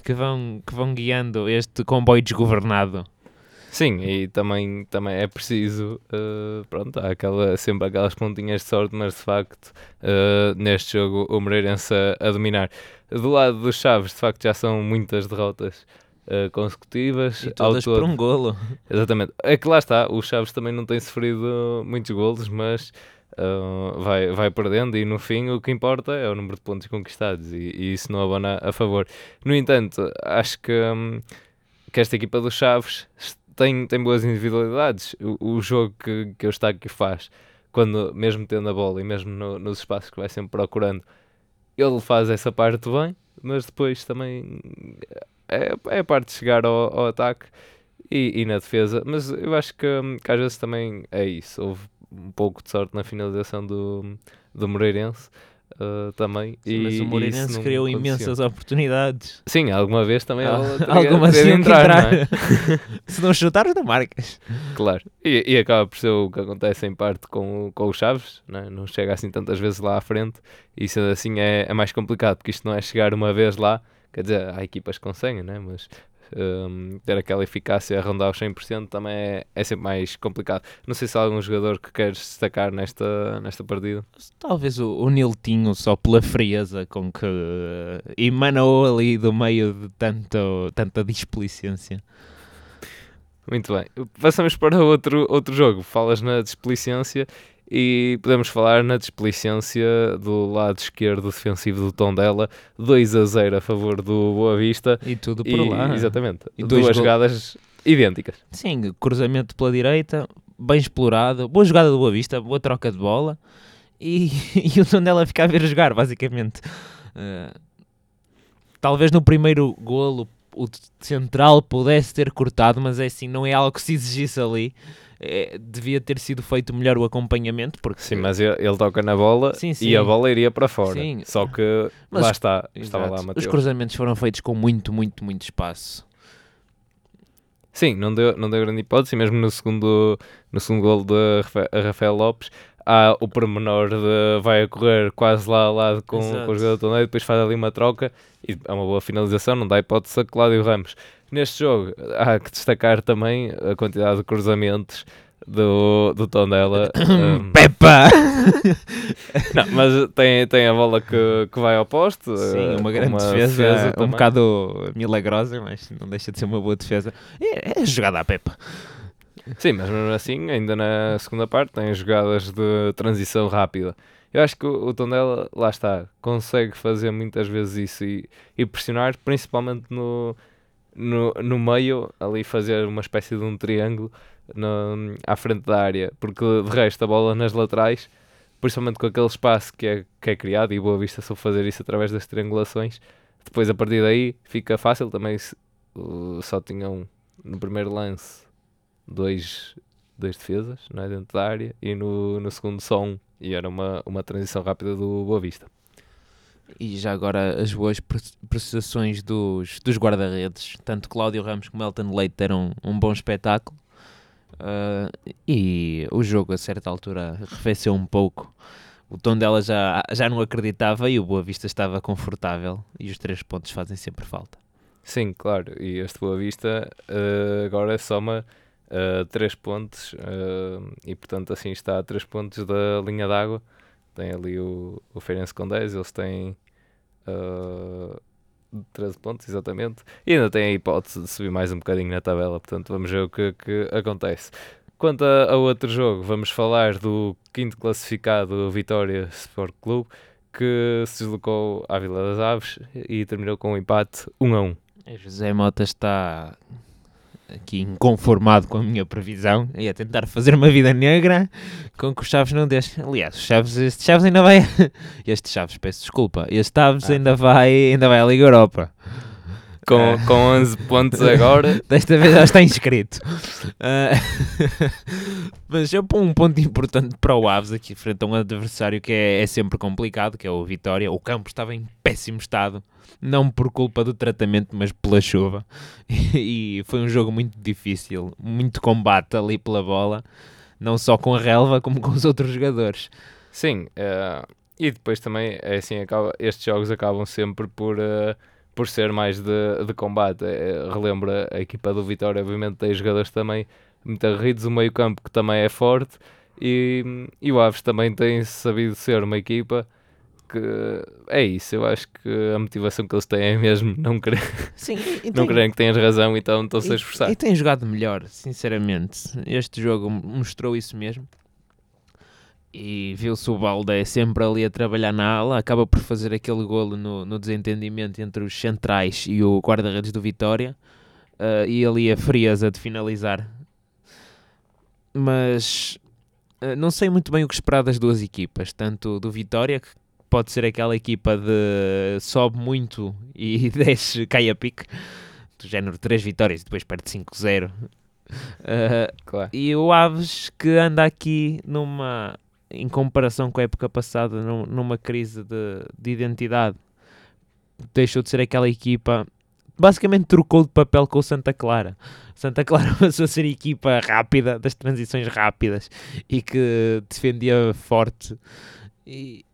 que 0.05 0.15
vão, 0.15 0.63
que 0.67 0.75
vão 0.75 0.95
guiando 0.95 1.49
este 1.49 1.85
comboio 1.85 2.23
desgovernado. 2.23 3.05
Sim, 3.71 4.01
e 4.03 4.27
também, 4.27 4.85
também 4.87 5.15
é 5.15 5.29
preciso, 5.29 6.01
uh, 6.13 6.67
pronto, 6.69 6.99
há 6.99 7.11
aquela, 7.11 7.57
sempre 7.57 7.87
aquelas 7.87 8.17
pontinhas 8.17 8.63
de 8.63 8.69
sorte, 8.69 8.97
mas 8.97 9.15
de 9.15 9.21
facto, 9.21 9.73
uh, 10.03 10.55
neste 10.57 10.99
jogo, 10.99 11.25
o 11.31 11.41
Moreirense 11.41 11.95
a, 11.95 12.29
a, 12.29 12.33
dominar. 12.33 12.69
Do 13.09 13.31
lado 13.31 13.61
dos 13.61 13.77
Chaves, 13.77 14.11
de 14.11 14.19
facto, 14.19 14.43
já 14.43 14.53
são 14.53 14.83
muitas 14.83 15.29
derrotas 15.29 15.87
uh, 16.27 16.51
consecutivas. 16.51 17.45
E 17.45 17.53
todas 17.53 17.85
por 17.85 18.03
um 18.03 18.17
golo. 18.17 18.57
Exatamente. 18.91 19.33
É 19.45 19.57
que 19.57 19.69
lá 19.69 19.79
está, 19.79 20.11
os 20.11 20.27
Chaves 20.27 20.51
também 20.51 20.73
não 20.73 20.85
têm 20.85 20.99
sofrido 20.99 21.83
muitos 21.87 22.11
golos, 22.11 22.49
mas 22.49 22.93
vai, 23.97 24.33
vai 24.33 24.51
perdendo 24.51 24.99
e 24.99 25.05
no 25.05 25.19
fim 25.19 25.49
o 25.49 25.61
que 25.63 25.71
importa 25.71 26.13
é 26.13 26.29
o 26.29 26.35
número 26.35 26.57
de 26.57 26.61
pontos 26.61 26.87
conquistados 26.89 27.53
e, 27.55 27.73
e 27.75 27.95
isso 27.95 28.13
não 28.13 28.21
abona 28.23 28.59
a 28.61 28.71
favor. 28.71 29.07
No 29.43 29.55
entanto, 29.55 30.13
acho 30.23 30.61
que, 30.61 30.73
um, 30.73 31.23
que 31.91 32.01
esta 32.01 32.17
equipa 32.17 32.39
dos 32.39 32.53
Chaves 32.53 33.09
tem, 33.61 33.87
tem 33.87 34.03
boas 34.03 34.25
individualidades. 34.25 35.15
O, 35.21 35.57
o 35.57 35.61
jogo 35.61 35.95
que, 36.03 36.35
que 36.39 36.47
o 36.47 36.51
Estáquio 36.51 36.91
faz, 36.91 37.31
quando, 37.71 38.15
mesmo 38.15 38.47
tendo 38.47 38.71
a 38.71 38.73
bola 38.73 39.03
e 39.03 39.05
mesmo 39.05 39.31
no, 39.31 39.59
nos 39.59 39.81
espaços 39.81 40.09
que 40.09 40.19
vai 40.19 40.31
sempre 40.31 40.51
procurando, 40.51 41.03
ele 41.77 42.01
faz 42.01 42.31
essa 42.31 42.51
parte 42.51 42.89
bem, 42.89 43.15
mas 43.43 43.67
depois 43.67 44.03
também 44.07 44.61
é, 45.47 45.75
é 45.91 45.99
a 45.99 46.05
parte 46.05 46.29
de 46.29 46.33
chegar 46.33 46.65
ao, 46.65 46.99
ao 46.99 47.07
ataque 47.09 47.47
e, 48.11 48.41
e, 48.41 48.45
na 48.47 48.55
defesa. 48.55 49.03
Mas 49.05 49.31
eu 49.31 49.55
acho 49.55 49.75
que, 49.75 49.87
hum, 49.87 50.17
que 50.23 50.33
às 50.33 50.39
vezes 50.39 50.57
também 50.57 51.05
é 51.11 51.27
isso. 51.27 51.63
Houve 51.63 51.83
um 52.11 52.33
pouco 52.33 52.63
de 52.63 52.71
sorte 52.71 52.95
na 52.95 53.05
finalização 53.05 53.67
do, 53.67 54.17
do 54.55 54.69
Moreirense. 54.69 55.29
Uh, 55.77 56.13
também. 56.13 56.59
Sim, 56.63 56.75
e, 56.75 56.79
mas 56.83 57.01
o 57.01 57.05
Moreirense 57.07 57.61
criou 57.61 57.89
imensas 57.89 58.39
oportunidades. 58.39 59.43
Sim, 59.47 59.71
alguma 59.71 60.05
vez 60.05 60.25
também 60.25 60.47
ah, 60.47 60.59
alguma 60.89 61.31
teria 61.31 61.55
entrar. 61.55 61.85
entrar. 61.85 62.13
Não 62.13 62.19
é? 62.19 62.81
Se 63.07 63.23
não 63.23 63.33
chutares, 63.33 63.75
não 63.75 63.85
marcas. 63.85 64.41
Claro. 64.75 65.03
E, 65.25 65.45
e, 65.47 65.57
acaba 65.57 65.87
por 65.87 65.97
ser 65.97 66.09
o 66.09 66.31
que 66.31 66.41
acontece 66.41 66.87
em 66.87 66.95
parte 66.95 67.27
com, 67.29 67.71
com 67.75 67.89
os 67.89 67.97
Chaves, 67.97 68.43
não, 68.47 68.61
é? 68.61 68.71
não 68.71 68.87
chega 68.87 69.15
assim 69.15 69.31
tantas 69.31 69.59
vezes 69.59 69.81
lá 69.81 69.97
à 69.97 70.01
frente 70.01 70.41
e 70.77 70.89
sendo 70.89 71.11
assim 71.11 71.39
é, 71.39 71.67
é 71.69 71.73
mais 71.73 71.93
complicado, 71.93 72.39
porque 72.39 72.51
isto 72.51 72.67
não 72.67 72.75
é 72.75 72.83
chegar 72.83 73.15
uma 73.15 73.33
vez 73.33 73.57
lá, 73.57 73.81
quer 74.13 74.23
dizer, 74.23 74.53
há 74.55 74.63
equipas 74.63 74.99
que 74.99 75.05
conseguem, 75.05 75.43
né? 75.43 75.59
mas 75.59 75.89
um, 76.37 77.01
ter 77.05 77.17
aquela 77.17 77.43
eficácia 77.43 77.99
a 77.99 78.03
rondar 78.03 78.31
os 78.31 78.39
100% 78.39 78.89
também 78.89 79.13
é, 79.13 79.47
é 79.55 79.65
sempre 79.65 79.85
mais 79.85 80.17
complicado. 80.17 80.63
Não 80.87 80.95
sei 80.95 81.09
se 81.09 81.17
há 81.17 81.23
algum 81.23 81.41
jogador 81.41 81.79
que 81.79 81.93
queres 81.93 82.19
destacar 82.19 82.73
nesta, 82.73 83.41
nesta 83.41 83.65
partida. 83.65 84.05
Talvez 84.39 84.79
o, 84.79 84.97
o 84.97 85.11
Niltinho, 85.11 85.75
só 85.75 85.97
pela 85.97 86.23
frieza 86.23 86.87
com 86.87 87.11
que 87.11 87.27
uh, 87.27 88.13
emanou 88.17 88.97
ali 88.97 89.17
do 89.19 89.33
meio 89.33 89.73
de 89.73 89.89
tanto, 89.91 90.71
tanta 90.75 91.05
displicência. 91.05 92.03
Muito 93.51 93.75
bem. 93.75 93.87
Passamos 94.21 94.57
para 94.57 94.83
outro, 94.83 95.27
outro 95.29 95.55
jogo. 95.55 95.83
Falas 95.83 96.23
na 96.23 96.41
displicência 96.41 97.27
e 97.71 98.19
podemos 98.21 98.49
falar 98.49 98.83
na 98.83 98.97
displicência 98.97 100.19
do 100.19 100.47
lado 100.53 100.79
esquerdo 100.79 101.27
defensivo 101.27 101.83
do 101.83 101.93
Tondela, 101.93 102.51
2 102.77 103.15
a 103.15 103.25
0 103.25 103.57
a 103.59 103.61
favor 103.61 104.03
do 104.03 104.35
Boa 104.35 104.57
Vista. 104.57 104.99
E 105.07 105.15
tudo 105.15 105.45
por 105.45 105.53
e, 105.53 105.69
lá. 105.69 105.95
Exatamente. 105.95 106.47
E 106.59 106.65
duas 106.65 106.97
jogadas 106.97 107.57
idênticas. 107.87 108.35
Sim, 108.51 108.93
cruzamento 108.99 109.55
pela 109.55 109.71
direita, 109.71 110.29
bem 110.59 110.79
explorado, 110.79 111.49
boa 111.49 111.65
jogada 111.65 111.91
do 111.91 111.99
Boa 111.99 112.11
Vista, 112.11 112.41
boa 112.41 112.59
troca 112.59 112.91
de 112.91 112.99
bola 112.99 113.39
e, 114.01 114.31
e 114.77 114.81
o 114.81 114.85
Tondela 114.85 115.25
fica 115.25 115.45
a 115.45 115.47
ver 115.47 115.63
jogar, 115.63 115.95
basicamente. 115.95 116.61
Uh, 117.15 117.57
talvez 118.81 119.13
no 119.13 119.23
primeiro 119.23 119.77
golo 119.81 120.29
o 120.57 120.67
central 120.99 121.63
pudesse 121.63 122.13
ter 122.13 122.33
cortado, 122.33 122.81
mas 122.81 122.99
é 122.99 123.07
assim, 123.07 123.29
não 123.29 123.47
é 123.47 123.53
algo 123.53 123.71
que 123.71 123.81
se 123.81 123.95
exigisse 123.95 124.41
ali 124.41 124.75
é, 125.21 125.59
devia 125.61 126.01
ter 126.01 126.19
sido 126.19 126.43
feito 126.43 126.75
melhor 126.75 126.97
o 126.97 127.05
acompanhamento. 127.05 127.79
Porque... 127.83 128.01
Sim, 128.01 128.17
mas 128.17 128.41
ele, 128.41 128.57
ele 128.59 128.77
toca 128.77 129.03
na 129.03 129.15
bola 129.15 129.55
sim, 129.55 129.75
sim. 129.75 129.89
e 129.89 129.97
a 129.97 130.03
bola 130.03 130.31
iria 130.31 130.51
para 130.51 130.67
fora. 130.67 130.95
Sim. 130.95 131.23
Só 131.27 131.47
que 131.47 131.91
mas, 132.11 132.23
lá 132.23 132.31
está, 132.31 132.69
estava 132.75 133.05
lá 133.05 133.23
Mateus. 133.23 133.45
Os 133.45 133.51
cruzamentos 133.51 133.95
foram 133.95 134.17
feitos 134.17 134.41
com 134.41 134.55
muito, 134.55 134.93
muito, 134.93 135.23
muito 135.23 135.43
espaço. 135.43 136.09
Sim, 137.73 137.95
não 137.95 138.13
deu, 138.13 138.37
não 138.37 138.51
deu 138.51 138.61
grande 138.63 138.81
hipótese, 138.81 139.15
mesmo 139.15 139.37
no 139.37 139.51
segundo, 139.51 140.19
no 140.51 140.59
segundo 140.59 140.83
gol 140.83 141.05
de 141.05 141.43
Rafael 141.85 142.15
Lopes, 142.17 142.51
há 142.85 143.17
o 143.21 143.29
pormenor 143.29 143.89
de 143.91 144.43
vai 144.43 144.63
a 144.63 144.69
correr 144.69 145.13
quase 145.13 145.49
lá 145.49 145.65
ao 145.65 145.75
lado 145.75 146.03
com, 146.03 146.19
com 146.19 146.51
o 146.51 146.55
jogador 146.55 146.77
do 146.77 146.79
torneio, 146.79 147.07
depois 147.07 147.23
faz 147.23 147.39
ali 147.41 147.55
uma 147.55 147.71
troca 147.71 148.13
e 148.47 148.59
é 148.65 148.73
uma 148.73 148.85
boa 148.85 149.01
finalização, 149.01 149.55
não 149.55 149.69
dá 149.69 149.79
hipótese 149.79 150.19
a 150.19 150.25
Cláudio 150.25 150.63
Ramos. 150.63 150.97
Neste 151.31 151.61
jogo 151.61 151.95
há 152.19 152.39
que 152.39 152.51
destacar 152.51 153.01
também 153.03 153.53
a 153.71 153.77
quantidade 153.77 154.19
de 154.19 154.25
cruzamentos 154.25 155.05
do, 155.47 156.13
do 156.15 156.27
Tondela. 156.27 156.91
um... 156.97 157.51
Pepa! 157.53 158.09
não, 159.55 159.67
mas 159.73 160.09
tem, 160.15 160.47
tem 160.47 160.67
a 160.67 160.73
bola 160.73 161.01
que, 161.01 161.49
que 161.51 161.61
vai 161.61 161.77
ao 161.77 161.87
posto. 161.87 162.37
Sim, 162.37 162.77
uma 162.77 162.93
grande 162.93 163.09
uma 163.09 163.19
defesa, 163.19 163.63
defesa 163.63 163.95
um 163.99 164.09
bocado 164.09 164.93
milagrosa, 164.95 165.61
mas 165.61 165.91
não 165.99 166.09
deixa 166.09 166.31
de 166.33 166.39
ser 166.39 166.45
uma 166.45 166.61
boa 166.61 166.77
defesa. 166.77 167.13
É, 167.41 167.81
é 167.81 167.87
jogada 167.87 168.21
à 168.21 168.25
Pepa. 168.25 168.57
Sim, 169.59 169.73
mas 169.73 169.89
mesmo 169.89 170.13
assim, 170.13 170.51
ainda 170.51 170.77
na 170.77 171.19
segunda 171.19 171.47
parte, 171.47 171.73
tem 171.73 171.93
jogadas 171.95 172.51
de 172.51 172.93
transição 172.95 173.49
rápida. 173.49 173.97
Eu 174.33 174.43
acho 174.43 174.57
que 174.57 174.65
o, 174.65 174.87
o 174.87 174.95
Tondela, 174.95 175.49
lá 175.55 175.71
está, 175.71 176.07
consegue 176.21 176.77
fazer 176.77 177.11
muitas 177.11 177.49
vezes 177.49 177.91
isso 177.91 178.05
e, 178.05 178.29
e 178.57 178.65
pressionar, 178.65 179.17
principalmente 179.25 179.87
no, 179.91 180.37
no, 181.01 181.33
no 181.43 181.59
meio, 181.59 182.13
ali 182.21 182.45
fazer 182.45 182.87
uma 182.87 183.01
espécie 183.01 183.37
de 183.37 183.43
um 183.43 183.57
triângulo 183.57 184.13
no, 184.55 185.17
à 185.27 185.37
frente 185.37 185.63
da 185.63 185.81
área, 185.83 186.13
porque 186.21 186.45
de 186.63 186.71
resto 186.71 187.03
a 187.03 187.07
bola 187.07 187.35
nas 187.35 187.53
laterais, 187.53 188.11
principalmente 188.61 188.99
com 188.99 189.07
aquele 189.07 189.27
espaço 189.27 189.73
que 189.73 189.87
é, 189.87 190.05
que 190.21 190.31
é 190.31 190.37
criado, 190.37 190.73
e 190.73 190.81
Boa 190.81 190.99
Vista 190.99 191.23
só 191.23 191.35
fazer 191.35 191.67
isso 191.67 191.83
através 191.83 192.11
das 192.13 192.27
triangulações, 192.27 193.01
depois 193.45 193.71
a 193.71 193.75
partir 193.75 194.03
daí 194.03 194.37
fica 194.45 194.77
fácil 194.77 195.11
também. 195.11 195.37
Só 196.43 196.61
tinham 196.61 197.09
no 197.43 197.59
primeiro 197.59 197.93
lance 197.93 198.47
dois, 199.07 199.75
dois 200.17 200.37
defesas 200.37 200.79
não 200.93 201.03
é, 201.03 201.09
dentro 201.09 201.35
da 201.35 201.45
área 201.45 201.75
e 201.83 201.95
no, 201.95 202.39
no 202.39 202.51
segundo 202.51 202.81
só 202.81 203.03
um, 203.03 203.19
e 203.41 203.55
era 203.55 203.69
uma, 203.69 204.03
uma 204.07 204.23
transição 204.23 204.63
rápida 204.63 204.95
do 204.95 205.25
Boa 205.25 205.41
Vista. 205.41 205.67
E 206.79 206.97
já 206.99 207.13
agora 207.13 207.61
as 207.61 207.73
boas 207.73 208.01
prestações 208.49 209.23
dos, 209.23 209.81
dos 209.81 209.97
guarda-redes, 209.97 210.77
tanto 210.85 211.09
Cláudio 211.09 211.43
Ramos 211.43 211.69
como 211.69 211.83
Elton 211.83 212.15
Leite 212.15 212.35
deram 212.37 212.73
um 212.83 212.99
bom 212.99 213.13
espetáculo. 213.13 213.79
Uh, 214.55 215.35
e 215.49 216.07
o 216.11 216.23
jogo 216.23 216.53
a 216.53 216.59
certa 216.59 216.91
altura 216.91 217.39
arrefeceu 217.41 217.95
um 217.95 218.05
pouco. 218.05 218.55
O 219.09 219.19
tom 219.19 219.37
dela 219.37 219.61
já, 219.61 220.03
já 220.13 220.29
não 220.29 220.41
acreditava 220.41 221.11
e 221.11 221.19
o 221.19 221.25
Boa 221.25 221.43
Vista 221.43 221.67
estava 221.67 222.01
confortável 222.01 222.85
e 222.99 223.11
os 223.11 223.19
três 223.19 223.43
pontos 223.43 223.73
fazem 223.73 223.97
sempre 223.97 224.25
falta. 224.25 224.59
Sim, 225.03 225.33
claro, 225.33 225.75
e 225.83 225.99
este 225.99 226.21
Boa 226.21 226.37
Vista 226.37 226.89
uh, 227.09 227.67
agora 227.67 227.99
soma 227.99 228.45
uh, 228.87 229.25
três 229.27 229.55
pontos 229.55 230.13
uh, 230.13 230.95
e 231.05 231.17
portanto 231.17 231.53
assim 231.53 231.71
está 231.73 231.99
a 231.99 232.03
três 232.03 232.25
pontos 232.25 232.65
da 232.65 233.03
linha 233.05 233.27
d'água 233.27 233.61
tem 234.15 234.33
ali 234.33 234.59
o, 234.59 235.01
o 235.15 235.21
com 235.55 235.69
10, 235.69 235.95
eles 235.95 236.13
têm 236.13 236.57
uh, 237.27 238.21
13 238.93 239.19
pontos, 239.19 239.49
exatamente, 239.49 240.03
e 240.27 240.35
ainda 240.35 240.51
tem 240.51 240.65
a 240.65 240.73
hipótese 240.73 241.21
de 241.21 241.29
subir 241.29 241.51
mais 241.51 241.73
um 241.73 241.79
bocadinho 241.79 242.11
na 242.11 242.21
tabela, 242.21 242.61
portanto 242.61 242.93
vamos 242.93 243.11
ver 243.11 243.23
o 243.23 243.29
que, 243.29 243.53
que 243.53 243.89
acontece. 243.93 244.51
Quanto 244.99 245.25
a, 245.25 245.53
a, 245.53 245.57
outro 245.57 245.89
jogo, 245.89 246.23
vamos 246.23 246.51
falar 246.51 246.99
do 246.99 247.35
quinto 247.53 247.77
classificado 247.79 248.71
Vitória 248.71 249.29
Sport 249.33 249.75
Clube, 249.81 250.09
que 250.53 251.05
se 251.07 251.25
deslocou 251.25 251.85
à 251.89 251.99
Vila 251.99 252.23
das 252.31 252.39
Aves 252.39 252.79
e 252.95 253.25
terminou 253.25 253.57
com 253.57 253.73
um 253.73 253.77
empate 253.77 254.27
1 254.41 254.55
a 254.55 254.63
1. 254.63 254.77
José 255.17 255.53
Mota 255.53 255.83
está 255.83 256.57
aqui 257.55 257.81
inconformado 257.81 258.67
com 258.69 258.79
a 258.79 258.83
minha 258.83 259.05
previsão 259.05 259.69
e 259.77 259.89
a 259.89 259.95
tentar 259.95 260.27
fazer 260.27 260.55
uma 260.55 260.71
vida 260.71 260.93
negra 260.93 261.49
com 261.97 262.15
que 262.15 262.23
os 262.23 262.29
Chaves 262.29 262.53
não 262.53 262.67
deixem. 262.67 263.05
Aliás, 263.05 263.39
Chaves, 263.39 263.77
este 263.77 264.05
Chaves 264.05 264.25
ainda 264.25 264.43
vai. 264.43 264.67
Este 265.27 265.49
Chaves, 265.49 265.77
peço 265.79 266.01
desculpa. 266.01 266.47
Este 266.51 266.81
Chaves 266.81 267.09
ah. 267.09 267.13
ainda, 267.13 267.37
vai, 267.37 267.93
ainda 267.93 268.09
vai 268.09 268.21
à 268.21 268.25
Liga 268.25 268.45
Europa. 268.45 268.93
Com, 269.91 270.25
com 270.25 270.35
11 270.35 270.77
pontos 270.77 271.21
agora. 271.21 271.83
Desta 271.89 272.17
vez 272.17 272.33
já 272.33 272.45
está 272.45 272.63
inscrito. 272.63 273.19
Uh, 273.81 274.91
mas 275.69 275.93
é 275.93 275.99
um 275.99 276.33
ponto 276.33 276.61
importante 276.61 277.17
para 277.21 277.35
o 277.35 277.49
Aves 277.49 277.73
aqui, 277.73 277.97
frente 277.97 278.23
a 278.23 278.27
um 278.27 278.35
adversário 278.35 279.01
que 279.01 279.13
é, 279.13 279.43
é 279.43 279.47
sempre 279.49 279.77
complicado, 279.77 280.39
que 280.39 280.47
é 280.47 280.51
o 280.51 280.65
Vitória. 280.65 281.11
O 281.11 281.19
campo 281.19 281.49
estava 281.49 281.75
em 281.75 281.89
péssimo 282.05 282.39
estado, 282.39 282.81
não 283.21 283.51
por 283.51 283.69
culpa 283.73 284.05
do 284.05 284.15
tratamento, 284.15 284.77
mas 284.77 284.93
pela 284.93 285.21
chuva. 285.21 285.67
E, 286.33 286.83
foi 286.87 287.01
um 287.01 287.09
jogo 287.09 287.33
muito 287.33 287.59
difícil, 287.61 288.33
muito 288.39 288.81
combate 288.81 289.37
ali 289.37 289.59
pela 289.59 289.83
bola, 289.83 290.23
não 290.79 290.97
só 290.97 291.19
com 291.19 291.35
a 291.35 291.41
relva, 291.41 291.81
como 291.81 292.01
com 292.01 292.11
os 292.11 292.25
outros 292.25 292.51
jogadores. 292.53 293.11
Sim, 293.51 293.89
uh, 293.99 294.47
e 294.79 294.91
depois 294.91 295.19
também, 295.19 295.59
é 295.61 295.77
assim, 295.77 295.99
acaba, 295.99 296.33
estes 296.39 296.65
jogos 296.65 296.91
acabam 296.91 297.27
sempre 297.27 297.67
por, 297.67 297.99
uh, 297.99 298.37
por 298.75 298.89
ser 298.89 299.13
mais 299.13 299.41
de, 299.41 299.85
de 299.87 299.95
combate. 299.95 300.45
É, 300.45 300.89
relembra 300.93 301.49
a 301.51 301.61
equipa 301.61 301.93
do 301.93 302.03
Vitória, 302.03 302.43
obviamente, 302.43 302.77
tem 302.77 302.93
jogadores 302.95 303.31
também 303.31 303.67
muito 304.05 304.27
aguerridos, 304.27 304.65
o 304.65 304.71
meio 304.71 304.93
campo 304.93 305.23
que 305.23 305.31
também 305.31 305.61
é 305.61 305.69
forte, 305.69 306.19
e, 306.61 307.29
e 307.41 307.53
o 307.53 307.61
Aves 307.61 307.83
também 307.83 308.15
tem 308.15 308.43
sabido 308.45 308.95
ser 308.95 309.23
uma 309.23 309.37
equipa 309.39 309.87
que 310.51 310.59
é 311.29 311.45
isso, 311.45 311.77
eu 311.77 311.87
acho 311.87 312.09
que 312.09 312.29
a 312.55 312.59
motivação 312.59 313.07
que 313.07 313.15
eles 313.15 313.25
têm 313.25 313.41
é 313.41 313.57
mesmo 313.57 313.95
não 313.97 314.19
querer 314.19 314.41
Sim, 314.75 314.97
não 315.33 315.47
querem 315.47 315.71
que 315.71 315.77
tenhas 315.77 315.97
razão, 315.97 316.37
então 316.37 316.65
estão-se 316.65 316.91
a 316.91 316.97
esforçar. 316.97 317.31
E 317.31 317.37
têm 317.37 317.55
jogado 317.55 317.87
melhor, 317.87 318.27
sinceramente. 318.27 319.29
Este 319.47 319.81
jogo 319.81 320.11
mostrou 320.11 320.77
isso 320.77 320.97
mesmo 320.97 321.27
e 322.73 323.15
viu-se 323.17 323.51
o 323.51 323.59
Balde 323.59 324.05
sempre 324.05 324.45
ali 324.45 324.65
a 324.65 324.71
trabalhar 324.71 325.13
na 325.13 325.27
ala, 325.27 325.59
acaba 325.59 325.87
por 325.87 326.01
fazer 326.01 326.33
aquele 326.33 326.65
golo 326.65 326.97
no, 326.97 327.25
no 327.25 327.39
desentendimento 327.39 328.21
entre 328.21 328.45
os 328.45 328.59
centrais 328.59 329.27
e 329.29 329.43
o 329.43 329.59
guarda-redes 329.59 330.13
do 330.13 330.21
Vitória, 330.21 330.77
uh, 331.35 331.69
e 331.69 331.85
ali 331.85 332.13
a 332.13 332.17
frieza 332.17 332.71
de 332.71 332.79
finalizar. 332.79 333.49
Mas 335.13 335.99
uh, 336.63 336.77
não 336.77 336.91
sei 336.91 337.11
muito 337.11 337.33
bem 337.33 337.43
o 337.43 337.49
que 337.49 337.55
esperar 337.55 337.83
das 337.83 337.99
duas 337.99 338.23
equipas, 338.23 338.73
tanto 338.73 339.19
do 339.19 339.31
Vitória, 339.31 339.81
que 339.81 339.89
pode 340.29 340.53
ser 340.53 340.65
aquela 340.65 340.95
equipa 340.95 341.37
de 341.37 342.21
sobe 342.21 342.57
muito 342.57 343.15
e 343.35 343.69
desce, 343.75 344.27
cai 344.27 344.49
a 344.49 344.55
pique, 344.55 344.85
do 345.59 345.67
género 345.67 345.99
3 345.99 346.23
vitórias 346.23 346.61
e 346.61 346.65
depois 346.65 346.85
perde 346.85 347.05
5-0. 347.11 347.69
Uh, 347.69 347.73
eh, 348.63 349.13
claro. 349.25 349.51
E 349.53 349.75
o 349.75 349.93
Aves 349.93 350.51
que 350.57 350.79
anda 350.79 351.05
aqui 351.05 351.61
numa 351.67 352.39
em 352.71 352.89
comparação 352.89 353.51
com 353.51 353.61
a 353.61 353.65
época 353.65 353.89
passada, 353.89 354.43
num, 354.43 354.65
numa 354.65 354.97
crise 354.97 355.43
de, 355.43 355.85
de 355.99 356.11
identidade, 356.11 356.77
deixou 357.93 358.23
de 358.23 358.31
ser 358.31 358.41
aquela 358.41 358.69
equipa. 358.69 359.27
Basicamente 359.79 360.27
trocou 360.27 360.63
de 360.63 360.69
papel 360.69 361.07
com 361.07 361.19
o 361.19 361.23
Santa 361.23 361.53
Clara. 361.53 361.97
Santa 362.35 362.65
Clara 362.65 362.95
passou 363.01 363.25
a 363.25 363.29
ser 363.29 363.45
a 363.45 363.49
equipa 363.49 364.01
rápida, 364.01 364.59
das 364.59 364.75
transições 364.75 365.27
rápidas 365.27 365.91
e 366.29 366.41
que 366.41 367.03
defendia 367.09 367.73
forte. 367.75 368.39
E, 369.07 369.45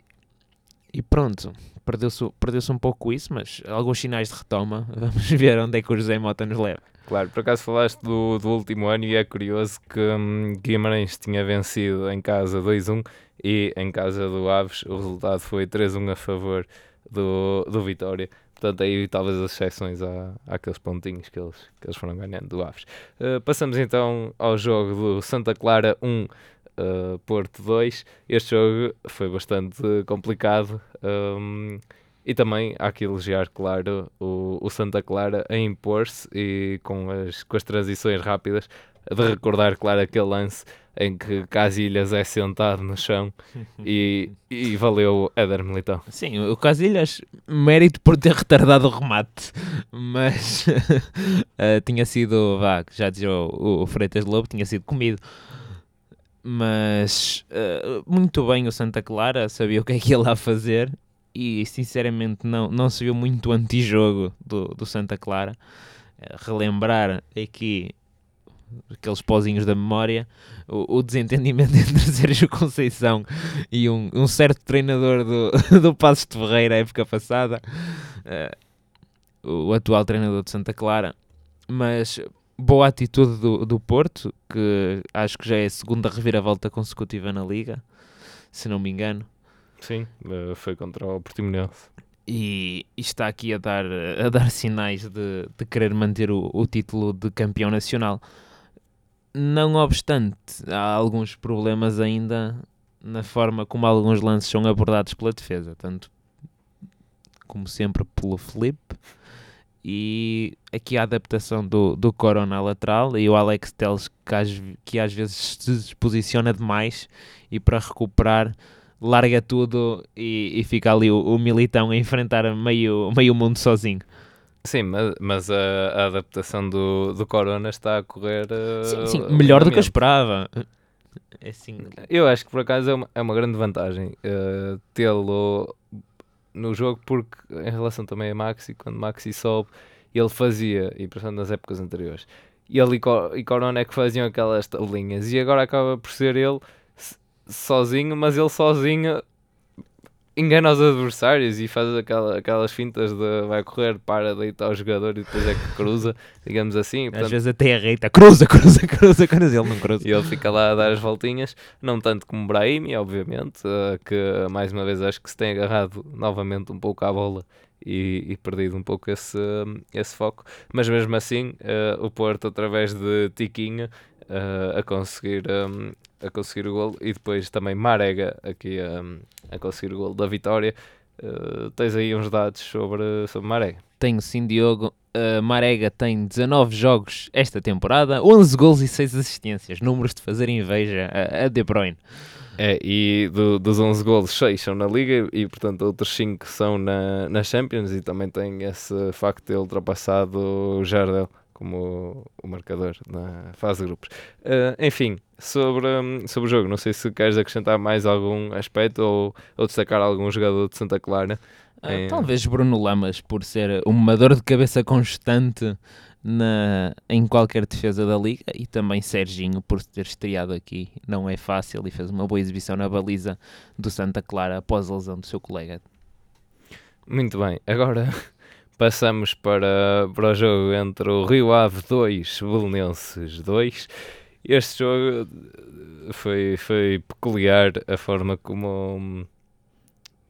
e 0.93 1.01
pronto, 1.03 1.53
perdeu-se 1.85 2.29
perdeu 2.39 2.61
um 2.71 2.79
pouco 2.79 3.13
isso, 3.13 3.33
mas 3.33 3.63
alguns 3.67 4.01
sinais 4.01 4.29
de 4.29 4.35
retoma. 4.35 4.87
Vamos 4.95 5.31
ver 5.31 5.59
onde 5.59 5.79
é 5.79 5.83
que 5.83 5.93
o 5.93 5.97
José 5.97 6.19
Mota 6.19 6.45
nos 6.45 6.59
leva. 6.59 6.83
Claro, 7.07 7.31
por 7.31 7.41
acaso 7.41 7.63
falaste 7.63 8.01
do, 8.03 8.37
do 8.39 8.49
último 8.49 8.89
ano 8.89 9.05
e 9.05 9.15
é 9.15 9.25
curioso 9.25 9.79
que 9.89 10.01
hum, 10.01 10.55
Guimarães 10.61 11.17
tinha 11.17 11.45
vencido 11.45 12.11
em 12.11 12.21
casa 12.21 12.61
2-1 12.61 13.07
e 13.45 13.73
em 13.77 13.93
casa 13.93 14.29
do 14.29 14.51
Aves 14.51 14.83
o 14.83 14.97
resultado 14.97 15.39
foi 15.39 15.69
3-1 15.69 16.11
a 16.11 16.17
favor 16.17 16.67
do, 17.09 17.65
do 17.71 17.81
Vitória. 17.83 18.29
Portanto, 18.55 18.83
aí 18.83 19.07
talvez 19.07 19.37
as 19.37 19.53
exceções 19.53 20.03
à, 20.03 20.35
àqueles 20.49 20.79
pontinhos 20.79 21.29
que 21.29 21.39
eles, 21.39 21.57
que 21.81 21.87
eles 21.87 21.97
foram 21.97 22.17
ganhando 22.17 22.49
do 22.49 22.63
Aves. 22.63 22.85
Uh, 23.21 23.41
passamos 23.41 23.79
então 23.79 24.35
ao 24.37 24.59
jogo 24.59 24.95
do 24.95 25.23
Santa 25.23 25.55
Clara 25.55 25.97
1, 26.03 26.25
uh, 26.25 27.19
Porto 27.21 27.63
2. 27.63 28.05
Este 28.29 28.51
jogo 28.51 28.95
foi 29.09 29.29
bastante 29.29 29.81
complicado. 30.07 30.81
Um, 31.03 31.79
e 32.27 32.35
também 32.35 32.75
há 32.77 32.91
que 32.91 33.05
elogiar, 33.05 33.49
claro, 33.49 34.11
o, 34.19 34.59
o 34.61 34.69
Santa 34.69 35.01
Clara 35.01 35.47
a 35.49 35.57
impor-se 35.57 36.29
e 36.35 36.81
com 36.83 37.09
as, 37.09 37.45
com 37.45 37.57
as 37.57 37.63
transições 37.63 38.21
rápidas, 38.21 38.69
de 39.09 39.29
recordar, 39.29 39.79
claro, 39.79 40.01
aquele 40.01 40.25
lance 40.25 40.65
em 40.99 41.17
que 41.17 41.47
Casilhas 41.47 42.13
é 42.13 42.25
sentado 42.25 42.83
no 42.83 42.97
chão 42.97 43.33
e, 43.85 44.31
e 44.51 44.77
valeu 44.77 45.31
Éder 45.37 45.63
Militão. 45.63 46.01
Sim, 46.09 46.41
o 46.49 46.57
Casilhas, 46.57 47.21
mérito 47.47 48.01
por 48.01 48.17
ter 48.17 48.33
retardado 48.33 48.89
o 48.89 48.91
remate, 48.91 49.53
mas 49.93 50.67
uh, 50.67 51.81
tinha 51.87 52.05
sido, 52.05 52.59
vá, 52.59 52.85
já 52.91 53.09
dizia 53.09 53.31
o, 53.31 53.83
o 53.83 53.87
Freitas 53.87 54.25
Lobo, 54.25 54.49
tinha 54.49 54.67
sido 54.67 54.83
comido 54.83 55.23
mas 56.49 57.45
uh, 57.51 58.05
muito 58.07 58.47
bem 58.47 58.69
o 58.69 58.73
Santa 58.73 59.03
Clara 59.03 59.49
sabia 59.49 59.81
o 59.81 59.85
que 59.85 59.95
é 59.95 59.99
que 59.99 60.11
ia 60.11 60.19
lá 60.19 60.37
fazer 60.37 60.97
e 61.37 61.67
sinceramente 61.67 62.47
não, 62.47 62.71
não 62.71 62.89
se 62.89 63.05
viu 63.05 63.15
muito 63.15 63.53
antijogo 63.53 64.33
do, 64.45 64.69
do 64.69 64.87
Santa 64.87 65.19
Clara. 65.19 65.57
Eh, 66.19 66.37
relembrar 66.39 67.23
aqui 67.37 67.91
aqueles 68.91 69.21
pozinhos 69.21 69.67
da 69.67 69.75
memória, 69.75 70.27
o, 70.67 70.97
o, 70.97 71.03
desentendimento 71.03 71.73
entre 71.77 72.01
Sérgio 72.01 72.49
Conceição 72.49 73.25
e 73.71 73.89
um, 73.89 74.11
um 74.13 74.27
certo 74.27 74.61
treinador 74.65 75.25
do, 75.25 75.51
do 75.81 75.95
Passos 75.95 76.27
de 76.27 76.39
Ferreira, 76.39 76.77
época 76.77 77.05
passada, 77.05 77.61
uh, 79.45 79.69
o 79.69 79.73
atual 79.73 80.05
treinador 80.05 80.43
de 80.43 80.51
Santa 80.51 80.73
Clara, 80.73 81.15
mas 81.69 82.19
boa 82.59 82.87
atitude 82.89 83.39
do, 83.41 83.67
do 83.67 83.79
Porto, 83.79 84.35
que 84.51 85.03
acho 85.13 85.37
que 85.37 85.49
já 85.49 85.57
é 85.57 85.67
a 85.67 85.71
segunda 85.71 86.09
reviravolta 86.09 86.71
consecutiva 86.71 87.33
na 87.33 87.45
Liga, 87.45 87.83
se 88.51 88.69
não 88.69 88.79
me 88.79 88.91
engano. 88.91 89.25
Sim, 89.87 90.05
eh, 90.25 90.55
foi 90.57 90.75
contra 90.75 91.07
o 91.07 91.21
Portimonense. 91.21 91.89
E, 92.27 92.85
e, 92.97 93.01
está 93.01 93.29
aqui 93.29 93.55
a 93.55 93.59
dar, 93.59 93.85
a 93.85 94.29
dar 94.29 94.51
sinais 94.51 95.09
de, 95.09 95.49
de 95.57 95.65
querer 95.65 95.95
manter 95.95 96.29
o, 96.29 96.51
o 96.53 96.67
título 96.67 97.13
de 97.13 97.31
campeão 97.31 97.71
nacional. 97.71 98.21
Não 99.33 99.77
obstante, 99.77 100.37
há 100.67 100.93
alguns 100.93 101.37
problemas 101.37 102.01
ainda 102.01 102.61
na 103.01 103.23
forma 103.23 103.65
como 103.65 103.87
alguns 103.87 104.21
lances 104.21 104.51
são 104.51 104.67
abordados 104.67 105.15
pela 105.15 105.31
defesa, 105.31 105.77
tanto 105.77 106.11
como 107.47 107.69
sempre 107.69 108.05
pelo 108.05 108.37
Felipe 108.37 108.97
e 109.85 110.59
aqui 110.73 110.99
a 110.99 111.05
adaptação 111.05 111.65
do, 111.65 111.95
do 111.95 112.13
Corona 112.13 112.61
lateral 112.61 113.17
e 113.17 113.29
o 113.31 113.37
Alex 113.37 113.71
Teles 113.71 114.09
que 114.09 114.35
às, 114.35 114.63
que 114.85 114.99
às 114.99 115.13
vezes 115.13 115.59
se 115.61 115.95
posiciona 115.95 116.53
demais 116.53 117.09
e 117.53 117.61
para 117.61 117.79
recuperar 117.79 118.53
larga 119.01 119.43
tudo 119.43 120.05
e, 120.17 120.53
e 120.55 120.65
fica 120.65 120.93
ali 120.93 121.11
o, 121.11 121.21
o, 121.21 121.39
militão 121.39 121.91
a 121.91 121.97
enfrentar 121.97 122.55
meio, 122.55 123.13
meio 123.17 123.35
mundo 123.35 123.59
sozinho. 123.59 124.01
Sim, 124.65 124.83
mas, 124.85 125.15
mas 125.21 125.51
a, 125.51 125.55
a, 125.95 126.07
adaptação 126.07 126.69
do, 126.69 127.13
do 127.13 127.27
Corona 127.27 127.69
está 127.69 127.99
a 127.99 128.03
correr. 128.03 128.47
Uh, 128.47 128.85
sim, 128.85 129.07
sim, 129.07 129.33
melhor 129.35 129.63
do 129.63 129.71
que 129.71 129.79
eu 129.79 129.81
esperava. 129.81 130.49
É 131.41 131.51
assim... 131.51 131.79
Eu 132.09 132.27
acho 132.27 132.45
que 132.45 132.51
por 132.51 132.61
acaso 132.61 132.91
é 132.91 132.95
uma, 132.95 133.11
é 133.15 133.23
uma 133.23 133.35
grande 133.35 133.57
vantagem 133.57 134.09
uh, 134.25 134.81
tê-lo 134.93 135.75
no 136.53 136.75
jogo, 136.75 137.01
porque 137.05 137.37
em 137.51 137.71
relação 137.71 138.05
também 138.05 138.31
a 138.31 138.35
Maxi, 138.35 138.75
quando 138.75 138.99
Maxi 138.99 139.33
sobe, 139.33 139.69
ele 140.15 140.29
fazia, 140.29 140.93
e 140.97 141.07
pensando 141.07 141.37
nas 141.37 141.51
épocas 141.51 141.79
anteriores, 141.79 142.27
ele 142.69 142.97
e, 143.37 143.45
Corona 143.45 143.81
é 143.81 143.85
que 143.85 143.95
faziam 143.95 144.27
aquelas 144.27 144.69
linhas, 144.91 145.33
e 145.33 145.39
agora 145.39 145.63
acaba 145.63 145.99
por 145.99 146.11
ser 146.11 146.35
ele 146.37 146.59
sozinho, 147.47 148.17
mas 148.17 148.37
ele 148.37 148.49
sozinho 148.49 149.23
engana 150.37 150.71
os 150.71 150.81
adversários 150.81 151.59
e 151.59 151.67
faz 151.67 151.97
aquela, 151.97 152.39
aquelas 152.39 152.71
fintas 152.71 153.11
de 153.11 153.47
vai 153.49 153.65
correr, 153.65 153.99
para, 153.99 154.35
deita 154.35 154.67
ao 154.67 154.75
jogador 154.75 155.17
e 155.17 155.25
depois 155.25 155.47
é 155.49 155.55
que 155.55 155.75
cruza, 155.75 156.15
digamos 156.47 156.77
assim. 156.77 157.05
Portanto, 157.05 157.25
Às 157.25 157.31
vezes 157.31 157.49
até 157.49 157.75
arreita, 157.75 158.11
cruza, 158.11 158.45
cruza, 158.47 158.87
cruza, 158.87 159.27
cruza, 159.27 159.59
ele 159.59 159.69
não 159.69 159.79
cruza. 159.79 160.07
E 160.07 160.13
ele 160.13 160.23
fica 160.25 160.51
lá 160.51 160.73
a 160.73 160.75
dar 160.75 160.93
as 160.93 161.01
voltinhas, 161.01 161.57
não 161.81 161.99
tanto 161.99 162.27
como 162.27 162.47
Brahim, 162.47 162.95
obviamente, 162.97 163.63
uh, 163.65 163.99
que 164.05 164.15
mais 164.51 164.73
uma 164.73 164.85
vez 164.85 165.01
acho 165.01 165.23
que 165.23 165.31
se 165.31 165.37
tem 165.37 165.53
agarrado 165.53 166.05
novamente 166.13 166.71
um 166.71 166.79
pouco 166.79 167.05
à 167.07 167.13
bola 167.13 167.43
e, 167.85 168.27
e 168.29 168.37
perdido 168.37 168.77
um 168.77 168.83
pouco 168.83 169.11
esse, 169.11 169.39
esse 169.95 170.15
foco, 170.15 170.45
mas 170.73 170.87
mesmo 170.87 171.17
assim 171.17 171.55
uh, 171.61 172.05
o 172.05 172.11
Porto 172.11 172.49
através 172.49 172.93
de 172.93 173.31
Tiquinho 173.35 173.89
uh, 174.29 174.79
a 174.79 174.83
conseguir 174.83 175.45
um, 175.49 175.93
a 176.21 176.31
conseguir 176.31 176.67
o 176.69 176.73
gol 176.73 176.97
e 177.01 177.13
depois 177.13 177.51
também 177.51 177.75
Marega 177.75 178.39
aqui 178.43 178.79
um, 178.81 179.21
a 179.51 179.59
conseguir 179.59 179.95
o 179.95 179.99
gol 179.99 180.15
da 180.15 180.27
vitória. 180.27 180.75
Uh, 181.23 181.71
tens 181.71 181.97
aí 181.97 182.15
uns 182.15 182.29
dados 182.31 182.61
sobre, 182.61 183.27
sobre 183.29 183.49
Marega. 183.49 183.79
Tenho 183.99 184.21
sim, 184.21 184.47
Diogo. 184.47 184.93
Uh, 185.17 185.43
Marega 185.43 185.91
tem 185.91 186.27
19 186.27 186.77
jogos 186.77 187.31
esta 187.33 187.61
temporada, 187.61 188.23
11 188.23 188.57
gols 188.57 188.81
e 188.81 188.89
6 188.89 189.15
assistências. 189.15 189.81
Números 189.81 190.13
de 190.15 190.23
fazer 190.23 190.49
inveja 190.49 191.11
a, 191.13 191.45
a 191.45 191.49
De 191.49 191.65
Bruyne. 191.65 191.97
É, 192.59 192.79
e 192.83 193.31
do, 193.33 193.59
dos 193.59 193.79
11 193.79 194.03
gols, 194.03 194.31
6 194.31 194.61
são 194.61 194.75
na 194.75 194.87
Liga 194.87 195.29
e, 195.31 195.47
portanto, 195.47 195.83
outros 195.83 196.15
5 196.17 196.47
são 196.47 196.79
na, 196.79 197.29
na 197.29 197.43
Champions. 197.43 197.93
E 197.93 198.01
também 198.01 198.29
tem 198.29 198.63
esse 198.63 198.95
facto 199.13 199.41
de 199.41 199.45
ter 199.45 199.57
ultrapassado 199.57 200.39
o 200.39 200.85
Jardel 200.85 201.29
como 201.57 202.23
o 202.43 202.47
marcador 202.47 202.95
na 203.09 203.51
fase 203.55 203.81
de 203.81 203.87
grupos. 203.87 204.11
Uh, 204.41 204.77
enfim, 204.79 205.17
sobre, 205.39 205.89
sobre 206.29 206.49
o 206.49 206.51
jogo, 206.51 206.69
não 206.69 206.77
sei 206.77 206.93
se 206.93 207.11
queres 207.11 207.39
acrescentar 207.39 207.79
mais 207.79 208.05
algum 208.05 208.53
aspecto 208.53 208.99
ou, 209.01 209.35
ou 209.57 209.67
destacar 209.67 210.03
algum 210.03 210.31
jogador 210.31 210.69
de 210.69 210.77
Santa 210.77 211.01
Clara. 211.01 211.41
Uh, 211.79 212.09
Talvez 212.11 212.45
Bruno 212.45 212.79
Lamas, 212.79 213.23
por 213.23 213.43
ser 213.43 213.83
uma 213.87 214.19
dor 214.19 214.35
de 214.35 214.43
cabeça 214.43 214.85
constante 214.85 215.79
na, 216.23 216.95
em 217.09 217.27
qualquer 217.27 217.65
defesa 217.65 218.05
da 218.05 218.19
liga 218.19 218.45
e 218.55 218.67
também 218.67 219.01
Serginho 219.01 219.63
por 219.63 219.83
ter 219.83 220.05
estreado 220.05 220.53
aqui. 220.53 220.91
Não 221.09 221.29
é 221.29 221.39
fácil 221.39 221.83
e 221.87 221.91
fez 221.91 222.11
uma 222.11 222.27
boa 222.27 222.39
exibição 222.39 222.77
na 222.77 222.87
baliza 222.87 223.39
do 223.79 223.91
Santa 223.91 224.21
Clara 224.21 224.59
após 224.59 224.91
a 224.91 224.95
lesão 224.95 225.19
do 225.19 225.27
seu 225.27 225.41
colega. 225.41 225.81
Muito 227.09 227.39
bem, 227.39 227.59
agora 227.67 228.13
passamos 228.77 229.35
para, 229.35 230.09
para 230.15 230.31
o 230.31 230.35
jogo 230.35 230.73
entre 230.73 231.11
o 231.11 231.25
Rio 231.25 231.53
Ave 231.53 231.83
2 231.89 232.41
Belenenses 232.41 233.41
2. 233.41 233.89
Este 234.45 234.79
jogo 234.79 235.29
foi, 236.13 236.57
foi 236.57 237.03
peculiar 237.07 237.73
a 237.89 237.97
forma 237.97 238.37
como 238.37 239.27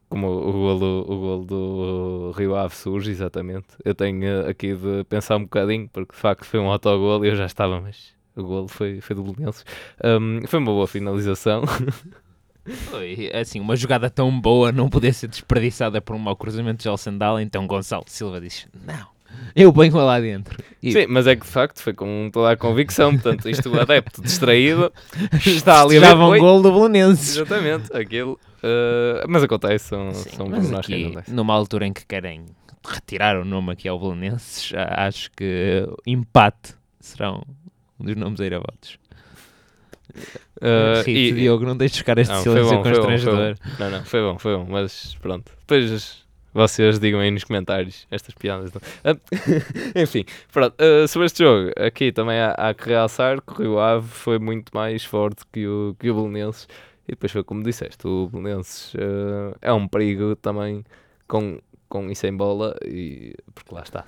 como 0.09 0.29
o 0.29 0.53
golo, 0.53 1.01
o 1.03 1.19
golo 1.19 1.45
do 1.45 2.33
Rio 2.37 2.55
Ave 2.55 2.75
surge, 2.75 3.11
exatamente. 3.11 3.67
Eu 3.85 3.95
tenho 3.95 4.49
aqui 4.49 4.75
de 4.75 5.05
pensar 5.05 5.37
um 5.37 5.43
bocadinho, 5.43 5.89
porque 5.93 6.15
de 6.15 6.21
facto 6.21 6.45
foi 6.45 6.61
um 6.61 6.71
autogolo 6.71 7.25
e 7.25 7.29
eu 7.29 7.37
já 7.37 7.47
estava, 7.47 7.81
mas 7.81 8.15
o 8.37 8.43
golo 8.45 8.69
foi, 8.69 9.01
foi 9.01 9.17
do 9.17 9.23
Belenenses. 9.25 9.65
Um, 10.05 10.47
foi 10.47 10.61
uma 10.61 10.73
boa 10.73 10.87
finalização. 10.87 11.63
Foi, 12.67 13.31
assim, 13.33 13.61
uma 13.61 13.77
jogada 13.77 14.11
tão 14.11 14.41
boa 14.41 14.73
não 14.73 14.89
podia 14.89 15.13
ser 15.13 15.29
desperdiçada 15.29 16.01
por 16.01 16.17
um 16.17 16.19
mau 16.19 16.37
cruzamento 16.37 16.79
de 16.79 16.85
Gelsendal, 16.85 17.39
então 17.41 17.67
Gonçalo 17.67 18.05
Silva 18.07 18.41
diz, 18.41 18.67
não, 18.85 19.07
eu 19.55 19.73
ponho 19.73 19.95
lá 19.97 20.19
dentro. 20.19 20.59
E... 20.83 20.93
Sim, 20.93 21.07
mas 21.09 21.27
é 21.27 21.37
que 21.37 21.45
de 21.45 21.53
facto 21.53 21.81
foi 21.81 21.93
com 21.93 22.29
toda 22.33 22.53
a 22.53 22.57
convicção, 22.57 23.13
portanto, 23.13 23.49
isto 23.49 23.71
o 23.71 23.81
adepto 23.81 24.21
distraído 24.21 24.93
está 25.47 25.83
ali 25.83 25.99
a 25.99 26.15
ver... 26.15 26.17
um 26.17 26.39
gol 26.39 26.63
do 26.63 26.73
Belenenses. 26.73 27.37
Exatamente, 27.37 27.97
aquilo 27.97 28.39
Uh, 28.67 29.23
mas 29.29 29.45
acontece, 29.45 29.89
são, 29.89 30.13
Sim, 30.13 30.31
são 30.31 30.49
mas 30.49 30.73
aqui, 30.73 31.15
numa 31.29 31.55
altura 31.55 31.87
em 31.87 31.93
que 31.93 32.05
querem 32.05 32.47
retirar 32.85 33.37
o 33.37 33.45
nome 33.45 33.73
aqui 33.73 33.89
ao 33.89 33.99
Belenenses, 33.99 34.73
acho 34.75 35.31
que 35.33 35.87
empate 36.07 36.75
serão 36.99 37.43
um 38.01 38.05
dos 38.05 38.17
nomes 38.17 38.41
airavotos. 38.41 38.99
Uh, 40.57 41.03
Rito, 41.05 41.11
e, 41.11 41.33
Diogo, 41.33 41.65
não 41.65 41.77
deixes 41.77 41.99
ficar 41.99 42.19
este 42.19 42.33
não, 42.33 42.43
silêncio 42.43 42.77
bom, 42.77 42.83
constrangedor. 42.83 43.57
Não, 43.79 43.91
não, 43.91 44.05
foi 44.05 44.21
bom, 44.21 44.39
foi 44.39 44.57
bom, 44.57 44.67
mas 44.69 45.15
pronto. 45.21 45.53
Depois 45.61 46.25
vocês 46.55 46.99
digam 46.99 47.21
aí 47.21 47.31
nos 47.31 47.45
comentários 47.45 48.07
estas 48.11 48.35
piadas. 48.35 48.71
Uh, 48.75 49.21
enfim, 49.95 50.25
pronto. 50.53 50.75
Uh, 50.81 51.07
sobre 51.07 51.27
este 51.27 51.45
jogo, 51.45 51.71
aqui 51.77 52.11
também 52.13 52.39
há, 52.39 52.53
há 52.53 52.75
que 52.75 52.89
realçar 52.89 53.41
que 53.43 53.53
o 53.53 53.57
Rio 53.57 53.79
Ave 53.79 54.09
foi 54.09 54.39
muito 54.39 54.71
mais 54.75 55.05
forte 55.05 55.45
que 55.53 55.67
o, 55.67 55.95
que 55.99 56.11
o 56.11 56.15
Belenenses 56.15 56.67
e 57.09 57.13
depois 57.13 57.31
foi 57.31 57.45
como 57.45 57.63
disseste, 57.63 58.07
o 58.07 58.29
Belenenses 58.29 58.93
uh, 58.95 59.57
é 59.63 59.73
um 59.73 59.87
perigo 59.87 60.35
também 60.37 60.85
com, 61.29 61.61
com 61.89 62.11
e 62.11 62.17
sem 62.17 62.37
bola, 62.37 62.77
e, 62.85 63.35
porque 63.55 63.75
lá 63.75 63.83
está. 63.83 64.05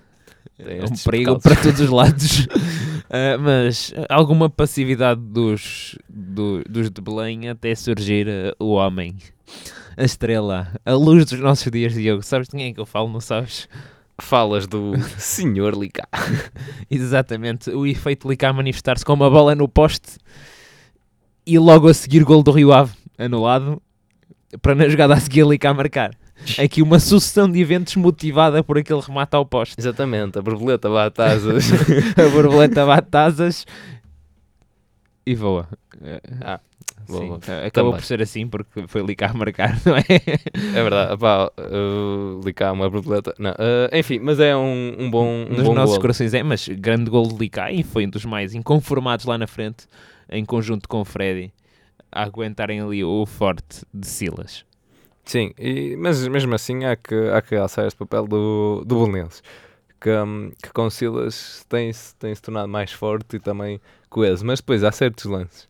É 0.58 0.84
um 0.84 1.10
perigo 1.10 1.40
para 1.40 1.56
todos 1.56 1.80
os 1.80 1.90
lados. 1.90 2.40
uh, 2.46 3.38
mas 3.40 3.94
alguma 4.08 4.50
passividade 4.50 5.20
dos, 5.20 5.96
do, 6.08 6.62
dos 6.68 6.90
de 6.90 7.00
Belém 7.00 7.48
até 7.48 7.74
surgir 7.74 8.26
uh, 8.26 8.64
o 8.64 8.72
homem, 8.72 9.16
a 9.96 10.04
estrela, 10.04 10.68
a 10.84 10.92
luz 10.94 11.24
dos 11.26 11.38
nossos 11.40 11.70
dias, 11.70 11.94
Diogo. 11.94 12.22
Sabes 12.22 12.48
de 12.48 12.56
quem 12.56 12.66
é 12.66 12.72
que 12.72 12.80
eu 12.80 12.86
falo, 12.86 13.08
não 13.08 13.20
sabes? 13.20 13.68
Falas 14.20 14.66
do 14.66 14.94
Senhor 15.16 15.76
Licá. 15.76 16.08
Exatamente, 16.90 17.70
o 17.70 17.86
efeito 17.86 18.28
Licá 18.28 18.52
manifestar-se 18.52 19.04
com 19.04 19.12
uma 19.12 19.30
bola 19.30 19.54
no 19.54 19.68
poste 19.68 20.18
e 21.46 21.58
logo 21.58 21.88
a 21.88 21.94
seguir 21.94 22.24
gol 22.24 22.42
do 22.42 22.50
Rio 22.50 22.72
Ave, 22.72 22.92
anulado, 23.16 23.80
para 24.60 24.74
na 24.74 24.88
jogada 24.88 25.14
a 25.14 25.20
seguir 25.20 25.42
ali 25.42 25.58
cá 25.58 25.72
marcar. 25.72 26.10
Aqui 26.58 26.82
uma 26.82 26.98
sucessão 26.98 27.50
de 27.50 27.60
eventos 27.60 27.96
motivada 27.96 28.62
por 28.62 28.78
aquele 28.78 29.00
remate 29.00 29.34
ao 29.34 29.44
poste. 29.44 29.74
Exatamente, 29.78 30.38
a 30.38 30.42
borboleta 30.42 30.88
bate 30.88 31.20
asas. 31.20 31.70
a 32.16 32.28
borboleta 32.30 32.86
bate 32.86 33.16
asas 33.16 33.66
e 35.26 35.34
voa. 35.34 35.68
Ah, 36.40 36.60
Sim, 37.06 37.38
acabou 37.66 37.92
por 37.92 38.04
ser 38.04 38.20
assim 38.20 38.46
porque 38.46 38.86
foi 38.86 39.00
ali 39.00 39.16
cá 39.16 39.30
a 39.30 39.34
marcar, 39.34 39.80
não 39.84 39.96
é? 39.96 40.04
É 40.04 40.82
verdade, 40.82 41.16
pá, 41.18 41.50
uh, 41.58 42.40
Licá 42.44 42.72
uma 42.72 42.88
borboleta. 42.90 43.34
Não, 43.38 43.50
uh, 43.52 43.94
enfim, 43.94 44.18
mas 44.18 44.38
é 44.40 44.54
um, 44.54 44.94
um 44.98 45.10
bom. 45.10 45.26
Um 45.26 45.56
Nos 45.56 45.62
bom 45.62 45.74
nossos 45.74 45.96
gol. 45.96 46.02
corações 46.02 46.34
é, 46.34 46.42
mas 46.42 46.68
grande 46.68 47.10
gol 47.10 47.26
de 47.26 47.34
Licá 47.34 47.72
e 47.72 47.82
foi 47.82 48.06
um 48.06 48.10
dos 48.10 48.24
mais 48.24 48.54
inconformados 48.54 49.24
lá 49.24 49.38
na 49.38 49.46
frente 49.46 49.86
em 50.30 50.44
conjunto 50.44 50.88
com 50.88 51.00
o 51.00 51.04
Freddy, 51.04 51.52
a 52.12 52.24
aguentarem 52.24 52.80
ali 52.80 53.02
o 53.02 53.24
forte 53.24 53.84
de 53.92 54.06
Silas. 54.06 54.67
Sim, 55.28 55.52
e, 55.58 55.94
mas 55.96 56.26
mesmo 56.26 56.54
assim 56.54 56.86
há 56.86 56.96
que, 56.96 57.14
há 57.14 57.42
que 57.42 57.54
alçar 57.54 57.86
este 57.86 57.98
papel 57.98 58.26
do, 58.26 58.82
do 58.86 59.04
Belenenses, 59.06 59.42
que, 60.00 60.08
um, 60.08 60.50
que 60.62 60.72
com 60.72 60.88
Silas 60.88 61.66
tem-se 61.68 62.16
tem 62.16 62.34
-se 62.34 62.40
tornado 62.40 62.66
mais 62.66 62.92
forte 62.92 63.36
e 63.36 63.38
também 63.38 63.78
coeso, 64.08 64.46
mas 64.46 64.60
depois 64.60 64.82
há 64.82 64.90
certos 64.90 65.26
lances 65.26 65.68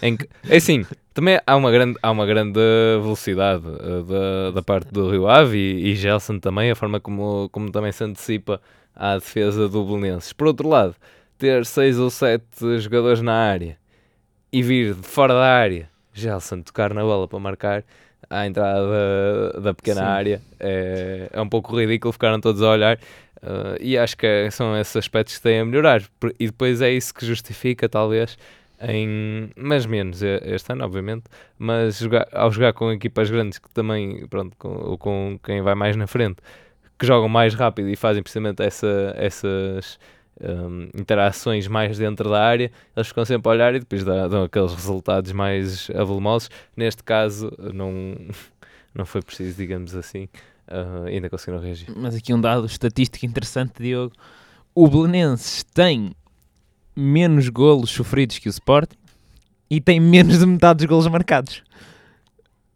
em 0.00 0.16
que, 0.16 0.28
é 0.48 0.58
assim, 0.58 0.86
também 1.12 1.40
há 1.44 1.56
uma 1.56 1.72
grande, 1.72 1.98
há 2.00 2.10
uma 2.12 2.24
grande 2.24 2.60
velocidade 3.02 3.66
uh, 3.66 4.04
da, 4.04 4.50
da 4.52 4.62
parte 4.62 4.92
do 4.92 5.10
Rio 5.10 5.26
Ave 5.26 5.58
e, 5.58 5.90
e 5.90 5.94
Gelson 5.96 6.38
também, 6.38 6.70
a 6.70 6.76
forma 6.76 7.00
como, 7.00 7.48
como 7.50 7.72
também 7.72 7.90
se 7.90 8.04
antecipa 8.04 8.60
à 8.94 9.14
defesa 9.14 9.68
do 9.68 9.84
Belenenses. 9.84 10.32
Por 10.32 10.46
outro 10.46 10.68
lado, 10.68 10.94
ter 11.36 11.66
seis 11.66 11.98
ou 11.98 12.10
sete 12.10 12.78
jogadores 12.78 13.20
na 13.22 13.34
área 13.34 13.76
e 14.52 14.62
vir 14.62 14.94
de 14.94 15.02
fora 15.02 15.34
da 15.34 15.46
área, 15.46 15.90
Gelson 16.12 16.62
tocar 16.62 16.94
na 16.94 17.02
bola 17.02 17.26
para 17.26 17.40
marcar 17.40 17.84
à 18.28 18.46
entrada 18.46 18.80
da, 19.54 19.60
da 19.60 19.74
pequena 19.74 20.00
Sim. 20.00 20.06
área 20.06 20.42
é, 20.58 21.28
é 21.32 21.40
um 21.40 21.48
pouco 21.48 21.76
ridículo, 21.76 22.12
ficaram 22.12 22.40
todos 22.40 22.62
a 22.62 22.70
olhar. 22.70 22.98
Uh, 23.42 23.76
e 23.80 23.96
acho 23.96 24.16
que 24.16 24.26
é, 24.26 24.50
são 24.50 24.76
esses 24.78 24.94
aspectos 24.94 25.36
que 25.36 25.42
têm 25.42 25.60
a 25.60 25.64
melhorar. 25.64 26.02
E 26.38 26.46
depois 26.46 26.82
é 26.82 26.90
isso 26.90 27.14
que 27.14 27.24
justifica, 27.24 27.88
talvez, 27.88 28.36
em, 28.80 29.50
mas 29.56 29.86
menos 29.86 30.22
este 30.22 30.72
ano, 30.72 30.84
obviamente, 30.84 31.24
mas 31.58 31.98
jogar, 31.98 32.28
ao 32.32 32.50
jogar 32.50 32.72
com 32.72 32.92
equipas 32.92 33.30
grandes 33.30 33.58
que 33.58 33.68
também, 33.70 34.26
pronto, 34.26 34.56
com, 34.58 34.96
com 34.98 35.40
quem 35.42 35.62
vai 35.62 35.74
mais 35.74 35.96
na 35.96 36.06
frente, 36.06 36.36
que 36.98 37.06
jogam 37.06 37.28
mais 37.28 37.54
rápido 37.54 37.88
e 37.88 37.96
fazem 37.96 38.22
precisamente 38.22 38.62
essa, 38.62 39.14
essas 39.16 39.98
um, 40.40 40.88
interações 40.98 41.66
mais 41.66 41.98
dentro 41.98 42.30
da 42.30 42.42
área, 42.42 42.70
eles 42.96 43.08
ficam 43.08 43.24
sempre 43.24 43.48
a 43.48 43.52
olhar 43.52 43.74
e 43.74 43.80
depois 43.80 44.04
dão, 44.04 44.28
dão 44.28 44.42
aqueles 44.44 44.72
resultados 44.74 45.32
mais 45.32 45.90
avolumosos. 45.90 46.50
Neste 46.76 47.02
caso, 47.02 47.52
não, 47.72 48.16
não 48.94 49.04
foi 49.04 49.22
preciso, 49.22 49.56
digamos 49.56 49.94
assim, 49.94 50.28
uh, 50.68 51.06
ainda 51.06 51.28
conseguiram 51.28 51.62
reagir. 51.62 51.88
Mas 51.94 52.14
aqui 52.14 52.32
um 52.32 52.40
dado 52.40 52.66
estatístico 52.66 53.26
interessante, 53.26 53.82
Diogo. 53.82 54.14
O 54.74 54.88
Belenenses 54.88 55.64
tem 55.74 56.12
menos 56.96 57.48
golos 57.48 57.90
sofridos 57.90 58.38
que 58.38 58.48
o 58.48 58.50
Sport 58.50 58.90
e 59.68 59.80
tem 59.80 60.00
menos 60.00 60.38
de 60.38 60.46
metade 60.46 60.78
dos 60.78 60.86
golos 60.86 61.06
marcados. 61.06 61.62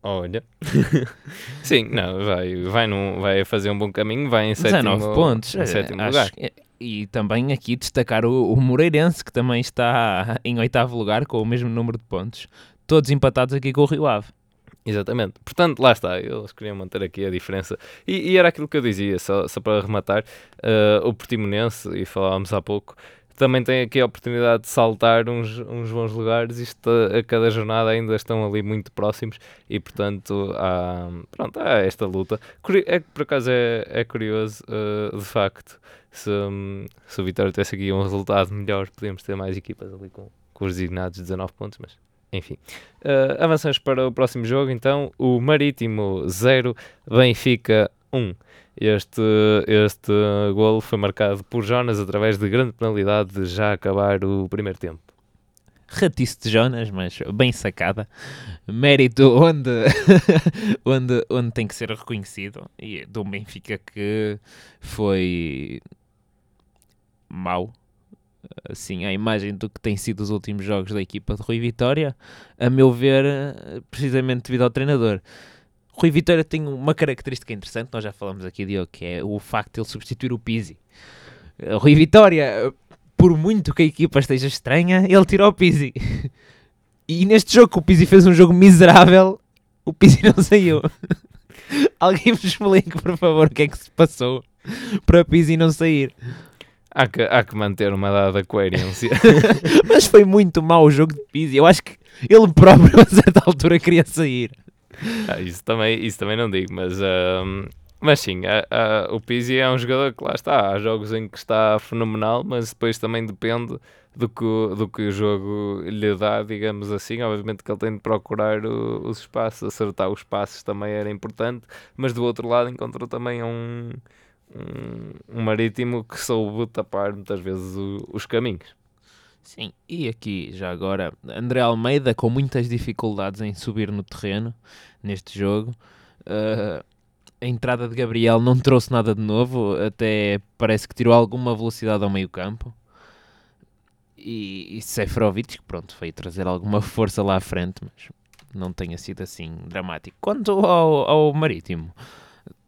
Olha. 0.02 0.44
Sim, 1.62 1.88
não, 1.90 2.22
vai, 2.22 2.62
vai, 2.64 2.86
num, 2.86 3.20
vai 3.20 3.42
fazer 3.44 3.70
um 3.70 3.78
bom 3.78 3.90
caminho, 3.90 4.28
vai 4.28 4.50
em 4.50 4.54
sétimo, 4.54 4.82
19 4.82 5.14
pontos. 5.14 5.54
Em 5.54 5.64
sétimo 5.64 6.04
lugar. 6.04 6.30
E 6.84 7.06
também 7.06 7.52
aqui 7.52 7.76
destacar 7.76 8.24
o, 8.24 8.52
o 8.52 8.60
Moreirense, 8.60 9.24
que 9.24 9.32
também 9.32 9.60
está 9.60 10.38
em 10.44 10.58
oitavo 10.58 10.96
lugar 10.96 11.24
com 11.24 11.40
o 11.40 11.46
mesmo 11.46 11.68
número 11.68 11.96
de 11.96 12.04
pontos. 12.04 12.46
Todos 12.86 13.10
empatados 13.10 13.54
aqui 13.54 13.72
com 13.72 13.80
o 13.80 13.86
Rio 13.86 14.06
Ave. 14.06 14.28
Exatamente. 14.84 15.34
Portanto, 15.42 15.80
lá 15.80 15.92
está. 15.92 16.20
Eles 16.20 16.52
queriam 16.52 16.76
manter 16.76 17.02
aqui 17.02 17.24
a 17.24 17.30
diferença. 17.30 17.78
E, 18.06 18.32
e 18.32 18.36
era 18.36 18.48
aquilo 18.48 18.68
que 18.68 18.76
eu 18.76 18.82
dizia, 18.82 19.18
só, 19.18 19.48
só 19.48 19.60
para 19.60 19.80
rematar, 19.80 20.24
uh, 20.58 21.08
o 21.08 21.14
Portimonense, 21.14 21.88
e 21.96 22.04
falávamos 22.04 22.52
há 22.52 22.60
pouco, 22.60 22.94
também 23.36 23.64
tem 23.64 23.82
aqui 23.82 24.00
a 24.00 24.06
oportunidade 24.06 24.64
de 24.64 24.68
saltar 24.68 25.28
uns, 25.28 25.58
uns 25.58 25.90
bons 25.90 26.12
lugares. 26.12 26.58
Isto 26.58 26.90
a, 26.90 27.22
cada 27.22 27.50
jornada 27.50 27.90
ainda 27.90 28.14
estão 28.14 28.46
ali 28.46 28.62
muito 28.62 28.92
próximos 28.92 29.38
e, 29.68 29.80
portanto, 29.80 30.52
há, 30.56 31.08
pronto, 31.30 31.58
há 31.60 31.78
esta 31.78 32.06
luta. 32.06 32.38
É 32.86 33.00
por 33.00 33.22
acaso 33.22 33.50
é, 33.50 33.84
é 33.88 34.04
curioso, 34.04 34.62
uh, 34.68 35.16
de 35.16 35.24
facto, 35.24 35.80
se, 36.14 36.30
um, 36.30 36.86
se 37.06 37.20
o 37.20 37.24
Vitória 37.24 37.50
tivesse 37.50 37.74
aqui 37.74 37.92
um 37.92 38.02
resultado 38.02 38.52
melhor, 38.54 38.88
podíamos 38.90 39.22
ter 39.22 39.34
mais 39.34 39.56
equipas 39.56 39.92
ali 39.92 40.08
com, 40.08 40.28
com 40.52 40.64
os 40.64 40.76
designados 40.76 41.18
19 41.18 41.52
pontos, 41.52 41.78
mas 41.80 41.98
enfim. 42.32 42.54
Uh, 43.04 43.42
avançamos 43.42 43.78
para 43.78 44.06
o 44.06 44.12
próximo 44.12 44.44
jogo, 44.44 44.70
então. 44.70 45.12
O 45.18 45.40
Marítimo 45.40 46.28
0, 46.28 46.76
Benfica 47.08 47.90
1. 48.12 48.34
Este, 48.76 49.22
este 49.68 50.12
golo 50.52 50.80
foi 50.80 50.98
marcado 50.98 51.44
por 51.44 51.62
Jonas 51.62 52.00
através 52.00 52.38
de 52.38 52.48
grande 52.48 52.72
penalidade 52.72 53.32
de 53.32 53.46
já 53.46 53.72
acabar 53.72 54.24
o 54.24 54.48
primeiro 54.48 54.78
tempo. 54.78 55.00
Ratice 55.86 56.38
de 56.40 56.50
Jonas, 56.50 56.90
mas 56.90 57.20
bem 57.32 57.52
sacada. 57.52 58.08
Mérito 58.66 59.30
onde, 59.36 59.70
onde, 60.84 61.24
onde 61.30 61.52
tem 61.52 61.68
que 61.68 61.74
ser 61.74 61.90
reconhecido. 61.90 62.68
E 62.76 63.06
do 63.06 63.22
Benfica 63.22 63.78
que 63.78 64.38
foi 64.80 65.80
mau. 67.34 67.72
Assim, 68.68 69.04
a 69.04 69.12
imagem 69.12 69.54
do 69.54 69.68
que 69.68 69.80
tem 69.80 69.96
sido 69.96 70.20
os 70.20 70.30
últimos 70.30 70.64
jogos 70.64 70.92
da 70.92 71.00
equipa 71.00 71.34
de 71.34 71.42
Rui 71.42 71.58
Vitória, 71.58 72.14
a 72.58 72.68
meu 72.68 72.92
ver, 72.92 73.24
precisamente 73.90 74.44
devido 74.44 74.62
ao 74.62 74.70
treinador. 74.70 75.20
Rui 75.96 76.10
Vitória 76.10 76.44
tem 76.44 76.66
uma 76.66 76.94
característica 76.94 77.52
interessante, 77.52 77.88
nós 77.92 78.02
já 78.02 78.12
falamos 78.12 78.44
aqui, 78.44 78.66
Diogo, 78.66 78.88
que 78.90 79.04
é 79.04 79.24
o 79.24 79.38
facto 79.38 79.74
de 79.74 79.80
ele 79.80 79.88
substituir 79.88 80.32
o 80.32 80.38
Pizzi. 80.38 80.76
Eh, 81.58 81.74
Rui 81.74 81.94
Vitória, 81.94 82.72
por 83.16 83.36
muito 83.36 83.72
que 83.72 83.82
a 83.82 83.86
equipa 83.86 84.18
esteja 84.18 84.48
estranha, 84.48 85.06
ele 85.08 85.24
tirou 85.24 85.48
o 85.48 85.52
Pizzi. 85.52 85.92
E 87.06 87.26
neste 87.26 87.54
jogo 87.54 87.80
o 87.80 87.82
Pizzi 87.82 88.06
fez 88.06 88.26
um 88.26 88.32
jogo 88.32 88.54
miserável, 88.54 89.38
o 89.84 89.92
Pizzi 89.92 90.22
não 90.22 90.42
saiu. 90.42 90.80
Alguém 92.00 92.32
me 92.32 92.38
explique, 92.42 92.98
por 92.98 93.18
favor, 93.18 93.46
o 93.46 93.50
que 93.50 93.64
é 93.64 93.68
que 93.68 93.76
se 93.76 93.90
passou 93.90 94.42
para 95.04 95.20
o 95.20 95.24
Pizzi 95.26 95.54
não 95.54 95.70
sair. 95.70 96.14
Há 96.94 97.08
que, 97.08 97.22
há 97.22 97.42
que 97.42 97.56
manter 97.56 97.92
uma 97.92 98.10
dada 98.10 98.44
coerência. 98.44 99.10
Mas 99.88 100.06
foi 100.06 100.24
muito 100.24 100.62
mau 100.62 100.84
o 100.84 100.90
jogo 100.90 101.12
de 101.12 101.20
Pizzi. 101.32 101.56
Eu 101.56 101.66
acho 101.66 101.82
que 101.82 101.96
ele 102.30 102.52
próprio, 102.52 103.00
a 103.02 103.04
certa 103.04 103.42
altura, 103.44 103.80
queria 103.80 104.04
sair. 104.06 104.52
Ah, 105.28 105.40
isso, 105.40 105.64
também, 105.64 106.04
isso 106.04 106.16
também 106.16 106.36
não 106.36 106.48
digo, 106.48 106.72
mas, 106.72 107.00
uh, 107.00 107.68
mas 108.00 108.20
sim, 108.20 108.42
uh, 108.42 109.10
uh, 109.10 109.14
o 109.16 109.20
Pizzi 109.20 109.56
é 109.56 109.68
um 109.68 109.76
jogador 109.76 110.14
que 110.14 110.22
lá 110.22 110.34
está. 110.36 110.70
Há 110.70 110.78
jogos 110.78 111.12
em 111.12 111.28
que 111.28 111.36
está 111.36 111.78
fenomenal, 111.80 112.44
mas 112.44 112.70
depois 112.70 112.96
também 112.96 113.26
depende 113.26 113.76
do 114.14 114.28
que, 114.28 114.44
do 114.76 114.88
que 114.88 115.08
o 115.08 115.10
jogo 115.12 115.82
lhe 115.82 116.14
dá, 116.14 116.42
digamos 116.42 116.92
assim. 116.92 117.20
Obviamente 117.22 117.64
que 117.64 117.70
ele 117.72 117.78
tem 117.78 117.94
de 117.94 118.00
procurar 118.00 118.64
o, 118.64 119.08
os 119.08 119.18
espaços, 119.18 119.64
acertar 119.64 120.08
os 120.10 120.22
passos 120.22 120.62
também 120.62 120.92
era 120.92 121.10
importante, 121.10 121.66
mas 121.96 122.12
do 122.12 122.22
outro 122.22 122.46
lado 122.48 122.70
encontrou 122.70 123.08
também 123.08 123.42
um, 123.42 123.90
um, 124.54 125.42
marítimo 125.42 126.04
que 126.04 126.18
soube 126.18 126.66
tapar 126.70 127.12
muitas 127.12 127.40
vezes 127.40 127.76
o, 127.76 128.08
os 128.12 128.26
caminhos. 128.26 128.74
Sim, 129.42 129.72
e 129.86 130.08
aqui 130.08 130.52
já 130.52 130.70
agora, 130.70 131.12
André 131.28 131.60
Almeida 131.60 132.14
com 132.14 132.30
muitas 132.30 132.68
dificuldades 132.68 133.42
em 133.42 133.52
subir 133.52 133.92
no 133.92 134.02
terreno 134.02 134.54
neste 135.02 135.38
jogo. 135.38 135.74
Uh, 136.20 136.82
a 137.40 137.46
entrada 137.46 137.86
de 137.86 137.94
Gabriel 137.94 138.40
não 138.40 138.58
trouxe 138.58 138.90
nada 138.90 139.14
de 139.14 139.20
novo, 139.20 139.76
até 139.76 140.40
parece 140.56 140.88
que 140.88 140.94
tirou 140.94 141.12
alguma 141.12 141.54
velocidade 141.54 142.02
ao 142.02 142.08
meio 142.08 142.28
campo. 142.28 142.72
E, 144.16 144.78
e 144.78 144.80
que 144.80 145.62
pronto, 145.66 145.94
veio 146.00 146.12
trazer 146.14 146.46
alguma 146.46 146.80
força 146.80 147.22
lá 147.22 147.36
à 147.36 147.40
frente, 147.40 147.82
mas 147.82 148.08
não 148.54 148.72
tenha 148.72 148.96
sido 148.96 149.22
assim 149.22 149.54
dramático. 149.66 150.16
Quanto 150.22 150.52
ao, 150.64 151.06
ao 151.06 151.34
Marítimo, 151.34 151.92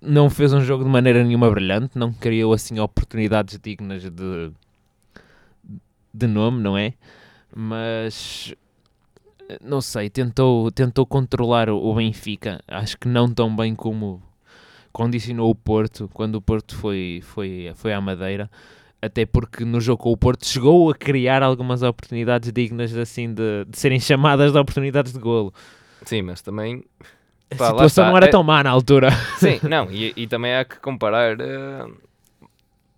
não 0.00 0.28
fez 0.30 0.52
um 0.52 0.60
jogo 0.60 0.84
de 0.84 0.90
maneira 0.90 1.24
nenhuma 1.24 1.50
brilhante, 1.50 1.98
não 1.98 2.12
criou 2.12 2.52
assim 2.52 2.78
oportunidades 2.78 3.58
dignas 3.62 4.02
de 4.02 4.52
de 6.12 6.26
nome, 6.26 6.62
não 6.62 6.78
é? 6.78 6.94
Mas 7.54 8.54
não 9.62 9.80
sei, 9.80 10.10
tentou, 10.10 10.70
tentou 10.72 11.06
controlar 11.06 11.68
o 11.70 11.94
Benfica, 11.94 12.60
acho 12.66 12.98
que 12.98 13.06
não 13.06 13.28
tão 13.32 13.54
bem 13.54 13.74
como 13.74 14.22
condicionou 14.92 15.50
o 15.50 15.54
Porto 15.54 16.08
quando 16.12 16.36
o 16.36 16.40
Porto 16.40 16.74
foi, 16.74 17.20
foi, 17.22 17.70
foi 17.74 17.92
à 17.92 18.00
Madeira, 18.00 18.50
até 19.00 19.26
porque 19.26 19.64
no 19.64 19.80
jogo 19.80 20.02
com 20.02 20.12
o 20.12 20.16
Porto 20.16 20.46
chegou 20.46 20.90
a 20.90 20.94
criar 20.94 21.42
algumas 21.42 21.82
oportunidades 21.82 22.50
dignas 22.50 22.96
assim 22.96 23.32
de, 23.32 23.64
de 23.68 23.78
serem 23.78 24.00
chamadas 24.00 24.52
de 24.52 24.58
oportunidades 24.58 25.12
de 25.12 25.18
golo. 25.18 25.52
Sim, 26.04 26.22
mas 26.22 26.40
também 26.40 26.82
a 27.50 27.56
pá, 27.56 27.68
situação 27.68 28.06
não 28.06 28.16
era 28.16 28.26
é... 28.26 28.28
tão 28.30 28.42
má 28.42 28.62
na 28.62 28.70
altura. 28.70 29.10
Sim, 29.38 29.60
não, 29.68 29.90
e, 29.90 30.12
e 30.16 30.26
também 30.26 30.54
há 30.54 30.64
que 30.64 30.78
comparar. 30.80 31.36
Uh 31.40 32.06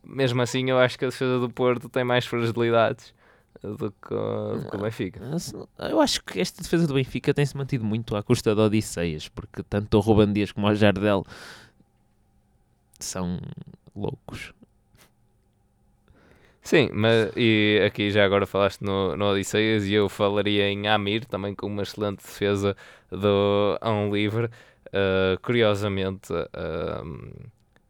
mesmo 0.08 0.40
assim 0.40 0.70
eu 0.70 0.78
acho 0.78 0.98
que 0.98 1.04
a 1.04 1.08
defesa 1.08 1.38
do 1.38 1.50
Porto 1.50 1.88
tem 1.88 2.02
mais 2.02 2.24
fragilidades 2.24 3.12
do 3.62 3.90
que, 3.90 4.14
do 4.14 4.70
que 4.70 4.76
o 4.76 4.80
Benfica. 4.80 5.20
Eu 5.78 6.00
acho 6.00 6.24
que 6.24 6.40
esta 6.40 6.62
defesa 6.62 6.86
do 6.86 6.94
Benfica 6.94 7.34
tem-se 7.34 7.56
mantido 7.56 7.84
muito 7.84 8.16
à 8.16 8.22
custa 8.22 8.54
de 8.54 8.60
Odisseias, 8.60 9.28
porque 9.28 9.62
tanto 9.62 9.98
o 9.98 10.00
Ruben 10.00 10.32
Dias 10.32 10.50
como 10.50 10.66
o 10.66 10.74
Jardel 10.74 11.24
são 12.98 13.38
loucos. 13.94 14.54
Sim, 16.68 16.90
mas 16.92 17.32
e 17.34 17.80
aqui 17.86 18.10
já 18.10 18.22
agora 18.26 18.44
falaste 18.46 18.82
no, 18.82 19.16
no 19.16 19.30
Odisseias 19.30 19.86
e 19.86 19.94
eu 19.94 20.06
falaria 20.06 20.68
em 20.68 20.86
Amir, 20.86 21.24
também 21.24 21.54
com 21.54 21.66
uma 21.66 21.82
excelente 21.82 22.18
defesa 22.18 22.76
do, 23.10 23.78
a 23.80 23.90
um 23.90 24.14
livre. 24.14 24.50
Uh, 24.88 25.40
curiosamente, 25.42 26.30
uh, 26.30 27.48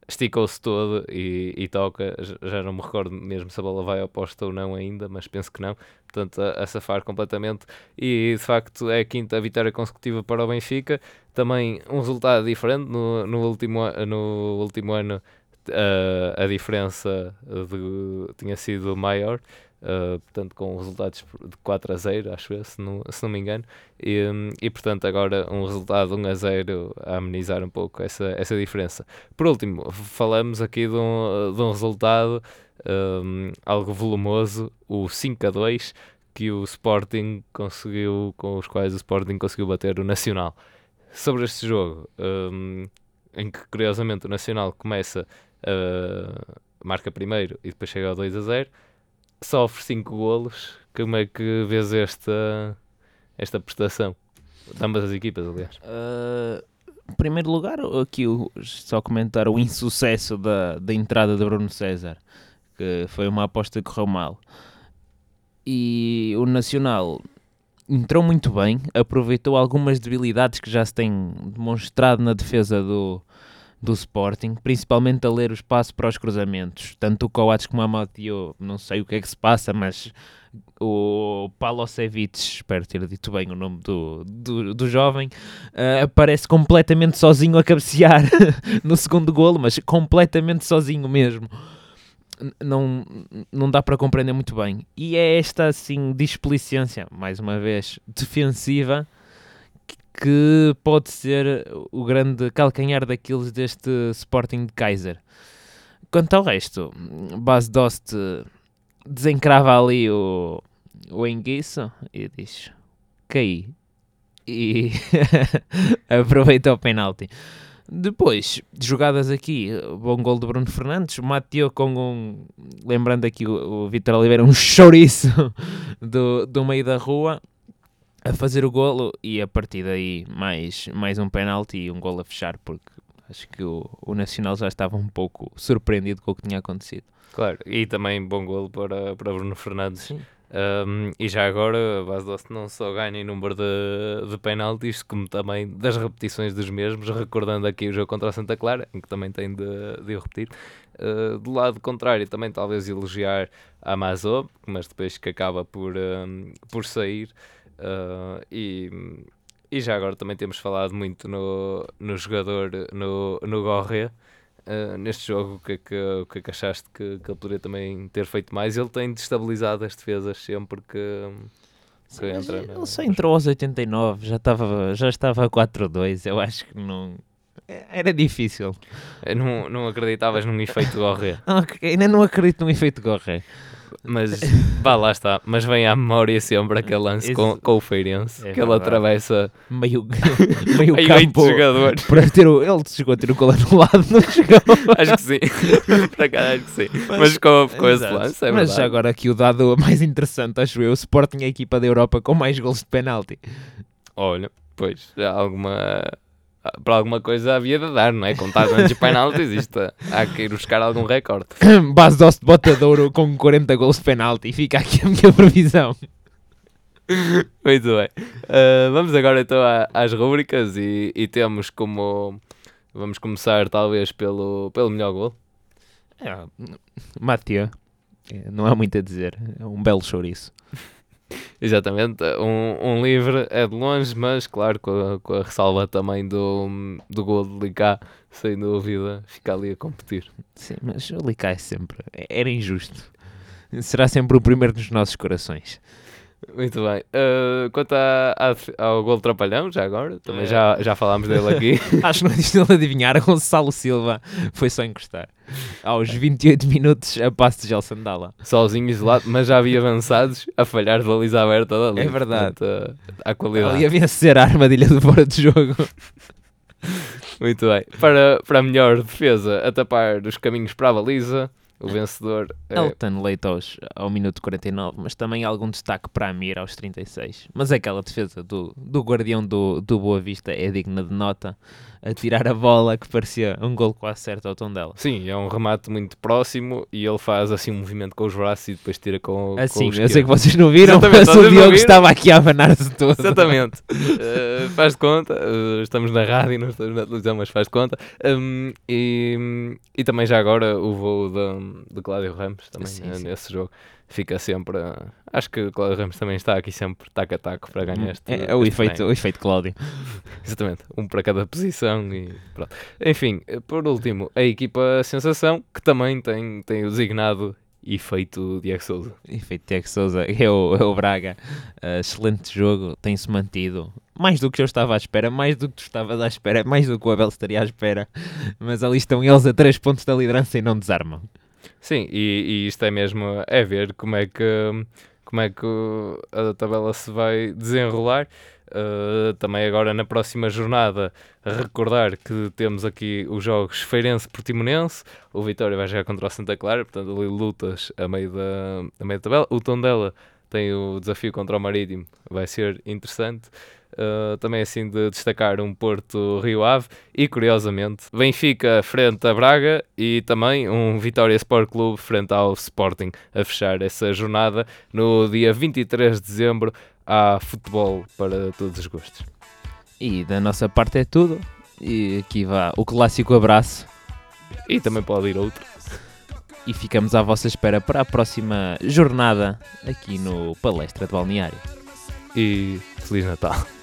esticou-se 0.09 0.61
todo 0.61 1.05
e, 1.11 1.55
e, 1.57 1.67
toca. 1.67 2.15
Já 2.41 2.63
não 2.63 2.73
me 2.73 2.81
recordo 2.81 3.11
mesmo 3.11 3.51
se 3.51 3.59
a 3.59 3.63
bola 3.65 3.83
vai 3.83 4.01
ao 4.01 4.09
posto 4.09 4.47
ou 4.47 4.53
não 4.53 4.77
ainda, 4.77 5.09
mas 5.09 5.27
penso 5.27 5.51
que 5.51 5.61
não. 5.61 5.77
Portanto, 6.05 6.41
a, 6.41 6.63
a 6.63 6.67
safar 6.69 7.03
completamente. 7.03 7.67
E 7.97 8.37
de 8.39 8.45
facto 8.45 8.89
é 8.91 9.01
a 9.01 9.05
quinta 9.05 9.41
vitória 9.41 9.73
consecutiva 9.73 10.23
para 10.23 10.45
o 10.45 10.47
Benfica. 10.47 11.01
Também 11.35 11.81
um 11.91 11.99
resultado 11.99 12.45
diferente. 12.47 12.89
No, 12.89 13.27
no, 13.27 13.41
último, 13.41 13.91
no 14.07 14.61
último 14.61 14.93
ano, 14.93 15.21
uh, 15.71 16.43
a 16.43 16.47
diferença 16.47 17.35
de, 17.43 18.35
tinha 18.37 18.57
sido 18.57 18.97
maior. 18.97 19.41
Uh, 19.81 20.19
portanto, 20.19 20.57
com 20.57 20.77
resultados 20.77 21.25
de 21.41 21.57
4 21.63 21.93
a 21.93 21.97
0, 21.97 22.35
acho 22.35 22.53
eu, 22.53 22.65
se 22.65 22.81
não, 22.81 23.01
se 23.11 23.23
não 23.23 23.31
me 23.31 23.39
engano, 23.39 23.63
e, 24.03 24.27
e 24.61 24.69
portanto, 24.71 25.07
agora 25.07 25.47
um 25.53 25.65
resultado 25.65 26.17
1 26.17 26.27
a 26.27 26.35
0 26.35 26.95
a 27.01 27.17
amenizar 27.19 27.63
um 27.63 27.71
pouco 27.71 28.03
essa, 28.03 28.35
essa 28.37 28.57
diferença. 28.57 29.07
Por 29.37 29.47
último, 29.47 29.89
falamos 29.93 30.61
aqui 30.61 30.89
de 30.89 30.97
um, 30.97 31.53
de 31.55 31.63
um 31.63 31.71
resultado 31.71 32.43
um, 32.87 33.53
algo 33.65 33.93
volumoso, 33.93 34.73
o 34.89 35.09
5 35.09 35.47
a 35.47 35.51
2, 35.51 35.95
que 36.35 36.51
o 36.51 36.65
Sporting 36.65 37.43
conseguiu, 37.53 38.35
com 38.37 38.59
os 38.59 38.67
quais 38.67 38.93
o 38.93 38.97
Sporting 38.97 39.39
conseguiu 39.39 39.67
bater 39.67 39.99
o 39.99 40.05
Nacional. 40.05 40.57
Sobre 41.13 41.45
este 41.45 41.67
jogo, 41.67 42.09
um, 42.19 42.87
em 43.35 43.51
que 43.51 43.67
curiosamente 43.69 44.27
o 44.27 44.29
Nacional 44.29 44.73
começa, 44.73 45.27
uh, 45.65 46.61
marca 46.85 47.11
primeiro 47.11 47.59
e 47.63 47.69
depois 47.69 47.91
chega 47.91 48.09
ao 48.09 48.15
2 48.15 48.37
a 48.37 48.41
0 48.41 48.71
sofre 49.43 49.83
5 49.83 50.17
golos. 50.17 50.75
Como 50.95 51.17
é 51.17 51.27
que 51.27 51.65
vês 51.69 51.93
esta, 51.93 52.77
esta 53.37 53.61
prestação? 53.61 54.17
De 54.75 54.85
ambas 54.85 55.05
as 55.05 55.13
equipas, 55.13 55.47
aliás. 55.47 55.77
Uh, 55.77 56.63
em 57.11 57.15
primeiro 57.15 57.51
lugar, 57.51 57.79
aqui 58.03 58.25
só 58.63 59.01
comentar 59.01 59.49
o 59.49 59.59
insucesso 59.59 60.37
da, 60.37 60.79
da 60.79 60.93
entrada 60.93 61.37
de 61.37 61.45
Bruno 61.45 61.71
César, 61.71 62.19
que 62.77 63.07
foi 63.09 63.29
uma 63.29 63.45
aposta 63.45 63.81
que 63.81 63.91
correu 63.91 64.07
mal. 64.07 64.39
E 65.67 66.35
o 66.37 66.45
Nacional 66.45 67.21
entrou 67.89 68.23
muito 68.23 68.51
bem, 68.51 68.79
aproveitou 68.93 69.57
algumas 69.57 69.99
debilidades 69.99 70.61
que 70.61 70.71
já 70.71 70.85
se 70.85 70.93
têm 70.93 71.33
demonstrado 71.45 72.23
na 72.23 72.35
defesa 72.35 72.83
do, 72.83 73.23
do 73.81 73.93
Sporting, 73.93 74.55
principalmente 74.55 75.27
a 75.27 75.31
ler 75.31 75.51
o 75.51 75.55
espaço 75.55 75.95
para 75.95 76.09
os 76.09 76.19
cruzamentos. 76.19 76.97
Tanto 76.99 77.27
o 77.27 77.31
Coates 77.31 77.67
como 77.67 77.83
a 77.83 77.89
Matio, 77.89 78.55
não 78.59 78.77
sei 78.77 79.01
o 79.01 79.05
que 79.05 79.15
é 79.15 79.21
que 79.21 79.29
se 79.29 79.37
passa, 79.37 79.73
mas 79.73 80.13
o 80.81 81.51
Palosevic, 81.59 82.37
espero 82.37 82.87
ter 82.87 83.07
dito 83.07 83.31
bem 83.31 83.51
o 83.51 83.55
nome 83.55 83.79
do, 83.79 84.25
do, 84.25 84.75
do 84.75 84.89
jovem, 84.89 85.29
uh, 85.73 86.05
aparece 86.05 86.49
completamente 86.49 87.19
sozinho 87.19 87.59
a 87.59 87.65
cabecear 87.65 88.23
no 88.83 88.97
segundo 88.97 89.33
golo, 89.33 89.59
mas 89.59 89.79
completamente 89.85 90.65
sozinho 90.65 91.09
mesmo. 91.09 91.49
Não, 92.63 93.05
não 93.51 93.69
dá 93.69 93.83
para 93.83 93.97
compreender 93.97 94.33
muito 94.33 94.55
bem. 94.55 94.87
E 94.97 95.17
é 95.17 95.39
esta, 95.39 95.67
assim, 95.67 96.13
displicência, 96.13 97.07
mais 97.11 97.41
uma 97.41 97.59
vez, 97.59 97.99
defensiva, 98.07 99.09
que 100.21 100.75
pode 100.83 101.11
ser 101.11 101.65
o 101.93 102.05
grande 102.05 102.51
calcanhar 102.51 103.07
daqueles 103.07 103.53
deste 103.53 103.91
Sporting 104.11 104.67
de 104.67 104.73
Kaiser. 104.73 105.19
Quanto 106.11 106.35
ao 106.35 106.43
resto, 106.43 106.93
Bas 107.39 107.69
Dost 107.69 108.15
desencrava 109.07 109.79
ali 109.79 110.11
o, 110.11 110.61
o 111.11 111.27
enguiço 111.27 111.91
e 112.13 112.29
diz: 112.29 112.73
caí. 113.29 113.69
E 114.47 114.91
aproveita 116.09 116.73
o 116.73 116.79
penalti. 116.79 117.29
Depois, 117.91 118.61
jogadas 118.79 119.31
aqui, 119.31 119.71
bom 119.99 120.17
gol 120.23 120.39
de 120.39 120.47
Bruno 120.47 120.71
Fernandes, 120.71 121.19
Mateo 121.21 121.71
com 121.71 121.95
um, 121.95 122.47
lembrando 122.85 123.25
aqui 123.25 123.47
o, 123.47 123.85
o 123.85 123.89
Vitor 123.89 124.15
Oliveira, 124.15 124.45
um 124.45 124.53
chouriço 124.53 125.29
do, 126.01 126.45
do 126.47 126.65
meio 126.65 126.85
da 126.85 126.97
rua, 126.97 127.41
a 128.29 128.35
fazer 128.35 128.65
o 128.65 128.71
golo 128.71 129.13
e 129.23 129.41
a 129.41 129.47
partir 129.47 129.85
daí 129.85 130.27
mais, 130.29 130.89
mais 130.89 131.19
um 131.19 131.29
penalti 131.29 131.79
e 131.79 131.91
um 131.91 131.99
golo 131.99 132.21
a 132.21 132.25
fechar 132.25 132.59
porque 132.59 132.99
Acho 133.31 133.47
que 133.49 133.63
o, 133.63 133.89
o 134.01 134.15
Nacional 134.15 134.57
já 134.57 134.69
estava 134.69 134.97
um 134.97 135.07
pouco 135.07 135.53
surpreendido 135.55 136.23
com 136.23 136.31
o 136.31 136.35
que 136.35 136.43
tinha 136.49 136.59
acontecido. 136.59 137.05
Claro, 137.33 137.59
e 137.67 137.87
também 137.87 138.27
bom 138.27 138.45
golo 138.45 138.71
para, 138.71 139.15
para 139.15 139.33
Bruno 139.33 139.55
Fernandes. 139.55 140.11
Um, 140.11 141.13
e 141.19 141.29
já 141.29 141.47
agora, 141.47 142.01
a 142.01 142.05
Basdost 142.05 142.51
não 142.51 142.71
só 142.71 142.91
ganha 142.95 143.21
em 143.21 143.25
número 143.25 143.55
de, 143.55 144.31
de 144.31 144.39
penaltis, 144.39 145.03
como 145.03 145.29
também 145.29 145.69
das 145.69 145.99
repetições 145.99 146.55
dos 146.55 146.71
mesmos, 146.71 147.11
recordando 147.11 147.67
aqui 147.67 147.89
o 147.89 147.93
jogo 147.93 148.07
contra 148.07 148.31
a 148.31 148.33
Santa 148.33 148.57
Clara, 148.57 148.89
em 148.95 149.01
que 149.01 149.09
também 149.09 149.31
tem 149.31 149.55
de, 149.55 149.65
de 150.03 150.15
repetir. 150.15 150.49
Uh, 150.99 151.39
do 151.39 151.53
lado 151.53 151.79
contrário, 151.81 152.27
também 152.27 152.51
talvez 152.51 152.89
elogiar 152.89 153.51
a 153.83 153.93
Amazon, 153.93 154.47
mas 154.67 154.89
depois 154.89 155.19
que 155.19 155.29
acaba 155.29 155.67
por, 155.67 155.95
um, 155.97 156.53
por 156.73 156.87
sair. 156.87 157.29
Uh, 157.79 158.45
e, 158.51 158.91
e 159.71 159.81
já 159.81 159.97
agora 159.97 160.17
também 160.17 160.37
temos 160.37 160.59
falado 160.59 160.95
muito 160.95 161.29
no, 161.29 161.87
no 161.99 162.17
jogador, 162.17 162.71
no, 162.93 163.39
no 163.43 163.63
Gorré, 163.63 164.11
Uh, 164.69 164.99
neste 164.99 165.27
jogo, 165.29 165.55
o 165.55 165.61
que 165.61 165.73
é 165.73 165.79
que, 165.79 165.95
o 166.21 166.27
que, 166.27 166.39
é 166.41 166.43
que 166.43 166.51
achaste 166.51 166.87
que, 166.93 167.19
que 167.21 167.31
ele 167.31 167.39
poderia 167.39 167.59
também 167.59 168.07
ter 168.09 168.27
feito 168.27 168.55
mais? 168.55 168.77
Ele 168.77 168.91
tem 168.91 169.15
destabilizado 169.15 169.83
as 169.83 169.97
defesas 169.97 170.37
sempre 170.37 170.83
que, 170.83 171.33
que 172.19 172.27
entra. 172.27 172.59
Ele 172.59 172.85
só 172.85 173.03
entrou 173.03 173.33
aos 173.33 173.47
89, 173.47 174.27
já 174.27 174.37
estava, 174.37 174.95
já 174.95 175.09
estava 175.09 175.47
a 175.47 175.49
4-2. 175.49 176.27
Eu 176.27 176.39
acho 176.39 176.67
que 176.67 176.79
não. 176.79 177.15
Era 177.67 178.13
difícil. 178.13 178.77
Não, 179.35 179.71
não 179.71 179.89
acreditavas 179.89 180.45
num 180.45 180.61
efeito 180.61 180.99
Gorré? 180.99 181.39
ainda 181.83 182.07
não 182.07 182.23
acredito 182.23 182.63
num 182.63 182.71
efeito 182.71 183.01
Gorré. 183.01 183.43
Mas, 184.05 184.41
vá, 184.83 184.97
lá 184.97 185.11
está. 185.11 185.41
Mas 185.45 185.65
vem 185.65 185.87
à 185.87 185.95
memória 185.95 186.41
sempre 186.41 186.79
aquele 186.79 187.01
lance 187.01 187.33
com, 187.33 187.57
com 187.59 187.77
o 187.77 187.81
Feirense, 187.81 188.47
é 188.47 188.53
que 188.53 188.61
ele 188.61 188.73
atravessa 188.73 189.51
meio, 189.71 190.07
meio 190.79 191.07
campo 191.07 191.49
jogadores. 191.49 192.05
para 192.05 192.31
ter 192.31 192.47
o, 192.47 192.63
ele 192.63 192.83
chegou 192.87 193.15
a 193.15 193.17
ter 193.17 193.31
o 193.31 193.35
gol 193.35 193.51
anulado, 193.51 194.05
não 194.11 194.21
chegou? 194.21 194.59
acho 194.97 195.17
que 195.17 195.23
sim, 195.23 195.39
para 196.17 196.29
cá 196.29 196.53
acho 196.53 196.65
que 196.65 196.71
sim. 196.71 196.89
Mas, 197.09 197.19
mas 197.19 197.33
ficou, 197.33 197.69
ficou 197.69 197.91
esse 197.91 198.11
lance, 198.11 198.45
é 198.45 198.53
Mas 198.53 198.79
agora 198.79 199.11
aqui 199.11 199.29
o 199.29 199.35
dado 199.35 199.77
mais 199.79 200.03
interessante, 200.03 200.61
acho 200.61 200.81
eu, 200.83 200.91
o 200.91 200.95
Sporting 200.95 201.39
é 201.43 201.45
a 201.45 201.49
equipa 201.49 201.81
da 201.81 201.87
Europa 201.87 202.21
com 202.21 202.35
mais 202.35 202.59
gols 202.59 202.81
de 202.81 202.87
penalti. 202.87 203.39
Olha, 204.17 204.51
pois, 204.75 205.13
já 205.17 205.31
alguma 205.31 206.03
para 206.85 206.97
alguma 206.97 207.21
coisa 207.21 207.57
havia 207.57 207.79
de 207.79 207.93
dar, 207.93 208.13
não 208.13 208.27
é? 208.27 208.35
Contar 208.35 208.69
antes 208.73 208.89
de 208.89 208.95
penaltis, 208.95 209.51
isto 209.51 209.81
há 210.13 210.27
que 210.27 210.43
ir 210.43 210.51
buscar 210.51 210.83
algum 210.83 211.05
recorde. 211.05 211.47
Base 211.95 212.19
de 212.19 212.45
botadouro 212.45 213.11
com 213.11 213.37
40 213.37 213.77
gols 213.77 213.99
de 213.99 214.05
penalti, 214.05 214.53
fica 214.53 214.79
aqui 214.79 215.01
a 215.05 215.09
minha 215.09 215.33
previsão. 215.33 215.97
Muito 217.65 217.97
bem. 217.97 218.09
Uh, 218.45 218.93
vamos 218.93 219.15
agora 219.15 219.41
então 219.41 219.59
às 219.95 220.13
rubricas 220.13 220.77
e, 220.77 221.13
e, 221.15 221.27
temos 221.27 221.71
como. 221.71 222.39
Vamos 222.93 223.19
começar 223.19 223.69
talvez 223.69 224.13
pelo, 224.13 224.71
pelo 224.73 224.91
melhor 224.91 225.13
gol. 225.13 225.37
É, 226.21 226.37
Matia, 227.19 227.71
é, 228.31 228.51
não 228.51 228.67
há 228.67 228.75
muito 228.75 228.99
a 228.99 229.01
dizer, 229.01 229.39
é 229.59 229.65
um 229.65 229.83
belo 229.83 230.03
chouriço. 230.03 230.53
Exatamente, 231.61 232.23
um, 232.39 232.79
um 232.81 233.03
livre 233.03 233.47
é 233.51 233.67
de 233.67 233.75
longe, 233.75 234.15
mas 234.17 234.47
claro, 234.47 234.79
com 234.79 235.15
a, 235.15 235.21
com 235.21 235.35
a 235.35 235.43
ressalva 235.43 235.87
também 235.87 236.27
do, 236.27 236.69
do 237.11 237.25
gol 237.25 237.45
de 237.45 237.67
Licá, 237.67 237.99
sem 238.31 238.59
dúvida, 238.59 239.23
fica 239.27 239.55
ali 239.55 239.73
a 239.73 239.77
competir. 239.77 240.31
Sim, 240.55 240.77
mas 240.81 241.11
o 241.11 241.19
Licá 241.19 241.51
é 241.51 241.59
sempre, 241.59 241.99
era 242.13 242.49
injusto. 242.49 243.03
Será 243.83 244.09
sempre 244.09 244.37
o 244.37 244.41
primeiro 244.41 244.73
dos 244.73 244.91
nossos 244.91 245.17
corações. 245.17 245.81
Muito 246.55 246.81
bem. 246.85 247.03
Uh, 247.13 247.71
quanto 247.73 247.95
ao 248.79 249.03
gol 249.03 249.21
trapalhão, 249.21 249.71
já 249.73 249.85
agora, 249.85 250.19
também 250.21 250.43
é. 250.43 250.47
já, 250.47 250.77
já 250.81 250.95
falámos 250.95 251.29
dele 251.29 251.49
aqui. 251.49 251.81
Acho 252.03 252.21
que 252.21 252.25
não 252.25 252.31
é 252.33 252.37
difícil 252.37 252.67
adivinhar. 252.69 253.21
Gonçalo 253.25 253.73
Silva 253.73 254.21
foi 254.53 254.71
só 254.71 254.85
encostar. 254.85 255.29
Aos 255.83 256.11
28 256.11 256.67
minutos, 256.67 257.21
a 257.21 257.31
passo 257.31 257.63
de 257.63 257.69
Gelson 257.69 258.03
Dalla. 258.03 258.35
Sozinho, 258.43 258.89
isolado, 258.89 259.25
mas 259.27 259.49
já 259.49 259.59
havia 259.59 259.79
avançados 259.79 260.47
a 260.57 260.65
falhar 260.65 261.01
de 261.01 261.07
baliza 261.07 261.43
aberta 261.43 261.79
dali. 261.79 262.01
É 262.01 262.09
verdade. 262.09 262.55
Portanto, 262.55 262.97
a, 263.25 263.31
a 263.31 263.35
qualidade. 263.35 263.75
Ali 263.75 263.87
havia 263.87 264.07
ser 264.07 264.39
a 264.39 264.43
armadilha 264.43 264.87
de 264.87 265.01
fora 265.01 265.27
de 265.27 265.43
jogo. 265.43 265.75
Muito 267.41 267.67
bem. 267.67 267.85
Para, 268.01 268.41
para 268.47 268.59
a 268.59 268.63
melhor 268.63 269.03
defesa, 269.03 269.59
a 269.67 269.73
tapar 269.73 270.25
os 270.27 270.37
caminhos 270.37 270.75
para 270.75 270.91
a 270.91 270.93
baliza, 270.93 271.51
o 271.81 271.89
vencedor 271.89 272.55
é... 272.69 272.77
Elton 272.77 273.23
Leite 273.23 273.47
aos, 273.47 273.79
ao 273.95 274.11
minuto 274.11 274.43
49, 274.43 274.97
mas 274.99 275.15
também 275.15 275.45
algum 275.45 275.71
destaque 275.71 276.09
para 276.09 276.29
Amir 276.29 276.59
aos 276.59 276.75
36. 276.75 277.49
Mas 277.55 277.71
aquela 277.71 278.03
defesa 278.03 278.43
do, 278.43 278.73
do 278.77 279.01
guardião 279.03 279.45
do, 279.45 279.81
do 279.81 279.99
Boa 279.99 280.21
Vista 280.21 280.53
é 280.53 280.71
digna 280.71 281.03
de 281.03 281.13
nota 281.13 281.57
a 282.03 282.15
tirar 282.15 282.47
a 282.47 282.55
bola 282.55 282.97
que 282.97 283.09
parecia 283.09 283.59
um 283.61 283.75
gol 283.75 283.93
quase 283.93 284.21
certo 284.21 284.47
ao 284.47 284.55
tom 284.55 284.73
dela. 284.73 284.93
Sim, 284.97 285.29
é 285.29 285.37
um 285.37 285.49
remate 285.49 285.91
muito 285.91 286.17
próximo 286.19 286.87
e 286.93 287.05
ele 287.05 287.19
faz 287.19 287.51
assim 287.51 287.71
um 287.71 287.79
movimento 287.79 288.15
com 288.15 288.25
os 288.25 288.35
braços 288.35 288.69
e 288.69 288.73
depois 288.73 288.99
tira 288.99 289.19
com, 289.19 289.57
assim, 289.59 289.91
com 289.91 289.97
eu 289.97 290.09
sei 290.09 290.23
que 290.23 290.29
vocês 290.29 290.55
não 290.55 290.71
viram, 290.71 290.99
Exatamente, 290.99 291.27
mas 291.27 291.37
o 291.37 291.51
Diogo 291.51 291.75
estava 291.75 292.09
aqui 292.09 292.31
a 292.31 292.37
abanar-se 292.37 292.91
todo. 292.91 293.19
Exatamente. 293.19 293.81
uh, 293.91 294.69
faz 294.71 294.93
de 294.93 294.99
conta, 294.99 295.35
uh, 295.35 295.83
estamos 295.83 296.11
na 296.11 296.25
rádio, 296.25 296.59
não 296.59 296.69
estamos 296.69 296.95
na 296.95 297.05
televisão, 297.05 297.37
mas 297.37 297.49
faz 297.49 297.67
de 297.67 297.71
conta. 297.71 297.99
Um, 298.25 298.73
e, 298.89 299.77
e 299.97 300.05
também 300.05 300.27
já 300.27 300.39
agora 300.39 300.79
o 300.79 300.95
voo 300.95 301.31
de, 301.31 301.68
de 301.91 302.03
Cláudio 302.03 302.35
Ramos 302.35 302.69
também 302.71 302.89
sim, 302.89 303.03
uh, 303.03 303.19
nesse 303.19 303.53
jogo 303.53 303.71
fica 304.09 304.39
sempre. 304.39 304.79
Acho 305.33 305.51
que 305.51 305.61
o 305.61 305.73
Cláudio 305.73 305.99
Ramos 305.99 306.19
também 306.19 306.37
está 306.37 306.57
aqui 306.57 306.73
sempre 306.73 307.09
taco 307.11 307.35
a 307.35 307.39
taco 307.39 307.71
para 307.71 307.85
ganhar 307.85 308.11
este. 308.11 308.33
É, 308.33 308.51
é 308.51 308.55
o, 308.55 308.65
efeito, 308.65 309.05
o 309.05 309.13
efeito 309.13 309.39
Cláudio. 309.39 309.75
Exatamente, 310.45 310.85
um 310.97 311.07
para 311.07 311.23
cada 311.23 311.47
posição 311.47 312.13
e 312.13 312.35
pronto. 312.55 312.75
Enfim, 313.05 313.43
por 313.67 313.87
último, 313.87 314.31
a 314.35 314.43
equipa 314.43 315.03
Sensação, 315.05 315.63
que 315.73 315.83
também 315.83 316.21
tem, 316.21 316.63
tem 316.63 316.85
o 316.85 316.91
designado 316.91 317.55
efeito 317.85 318.61
Diego 318.63 318.83
Souza. 318.83 319.15
Efeito 319.29 319.65
Diego 319.67 319.89
Souza, 319.89 320.25
é 320.29 320.51
o, 320.51 320.77
é 320.77 320.85
o 320.85 320.95
Braga. 320.95 321.37
Uh, 321.83 322.01
excelente 322.01 322.53
jogo, 322.53 322.97
tem-se 323.01 323.31
mantido. 323.31 323.93
Mais 324.19 324.41
do 324.41 324.51
que 324.51 324.61
eu 324.61 324.65
estava 324.65 324.95
à 324.95 324.97
espera, 324.97 325.31
mais 325.31 325.57
do 325.57 325.69
que 325.69 325.77
tu 325.77 325.83
estavas 325.83 326.21
à 326.21 326.27
espera, 326.27 326.65
mais 326.65 326.89
do 326.89 326.99
que 326.99 327.07
o 327.07 327.11
Abel 327.11 327.29
estaria 327.29 327.61
à 327.61 327.65
espera. 327.65 328.09
Mas 328.59 328.83
ali 328.83 328.99
estão 328.99 329.23
eles 329.23 329.47
a 329.47 329.55
3 329.55 329.79
pontos 329.79 330.05
da 330.05 330.15
liderança 330.15 330.59
e 330.59 330.63
não 330.63 330.79
desarmam. 330.79 331.23
Sim, 331.89 332.07
e, 332.11 332.45
e 332.47 332.67
isto 332.67 332.85
é 332.85 332.91
mesmo 332.91 333.43
é 333.47 333.65
ver 333.65 333.95
como 333.95 334.15
é 334.15 334.27
que 334.27 334.45
como 335.25 335.41
é 335.41 335.49
que 335.49 335.67
a 336.33 336.53
tabela 336.53 336.93
se 336.93 337.11
vai 337.11 337.51
desenrolar. 337.53 338.29
Uh, 338.67 339.33
também 339.39 339.65
agora 339.65 339.95
na 339.95 340.05
próxima 340.05 340.51
jornada 340.51 341.11
recordar 341.43 342.19
que 342.19 342.53
temos 342.55 342.85
aqui 342.85 343.27
os 343.31 343.43
jogos 343.43 343.81
Feirense 343.81 344.29
Portimonense, 344.29 345.03
o 345.33 345.43
Vitória 345.43 345.79
vai 345.79 345.89
jogar 345.89 346.05
contra 346.05 346.27
o 346.27 346.31
Santa 346.31 346.55
Clara, 346.59 346.85
portanto 346.85 347.11
ali 347.11 347.27
lutas 347.27 347.91
a 347.97 348.07
meio 348.07 348.33
da, 348.33 348.85
a 349.01 349.05
meio 349.07 349.19
da 349.19 349.23
tabela. 349.23 349.47
O 349.49 349.59
Tondela 349.59 350.13
tem 350.51 350.71
o 350.75 351.01
desafio 351.01 351.33
contra 351.33 351.57
o 351.57 351.61
Marítimo, 351.61 352.07
vai 352.31 352.47
ser 352.47 352.83
interessante. 352.85 353.49
Uh, 353.99 354.37
também 354.37 354.63
assim 354.63 354.89
de 354.89 355.11
destacar 355.11 355.61
um 355.61 355.75
Porto 355.75 356.39
Rio 356.39 356.63
Ave 356.63 356.87
e 357.13 357.27
curiosamente 357.27 358.05
Benfica 358.13 358.81
frente 358.81 359.27
a 359.27 359.35
Braga 359.35 359.85
e 359.97 360.23
também 360.23 360.69
um 360.69 361.01
Vitória 361.01 361.35
Sport 361.35 361.69
Clube 361.69 362.01
frente 362.01 362.33
ao 362.33 362.53
Sporting 362.53 363.11
a 363.35 363.45
fechar 363.45 363.83
essa 363.83 364.13
jornada 364.13 364.65
no 364.93 365.29
dia 365.29 365.53
23 365.53 366.21
de 366.21 366.27
dezembro 366.29 366.73
há 367.05 367.41
futebol 367.41 368.05
para 368.17 368.53
todos 368.53 368.79
os 368.79 368.87
gostos. 368.87 369.25
E 370.01 370.25
da 370.25 370.39
nossa 370.39 370.69
parte 370.69 370.99
é 370.99 371.05
tudo. 371.05 371.41
E 371.81 372.19
aqui 372.19 372.45
vá 372.45 372.73
o 372.77 372.85
clássico 372.85 373.35
abraço. 373.35 373.87
E 374.69 374.81
também 374.81 375.03
pode 375.03 375.29
ir 375.29 375.37
outro. 375.37 375.65
E 376.67 376.75
ficamos 376.75 377.15
à 377.15 377.23
vossa 377.23 377.49
espera 377.49 377.81
para 377.81 378.03
a 378.03 378.05
próxima 378.05 378.77
jornada 378.83 379.59
aqui 379.87 380.19
no 380.19 380.55
Palestra 380.57 381.07
de 381.07 381.13
Balneário. 381.13 381.59
E 382.37 382.79
Feliz 382.99 383.25
Natal. 383.25 383.78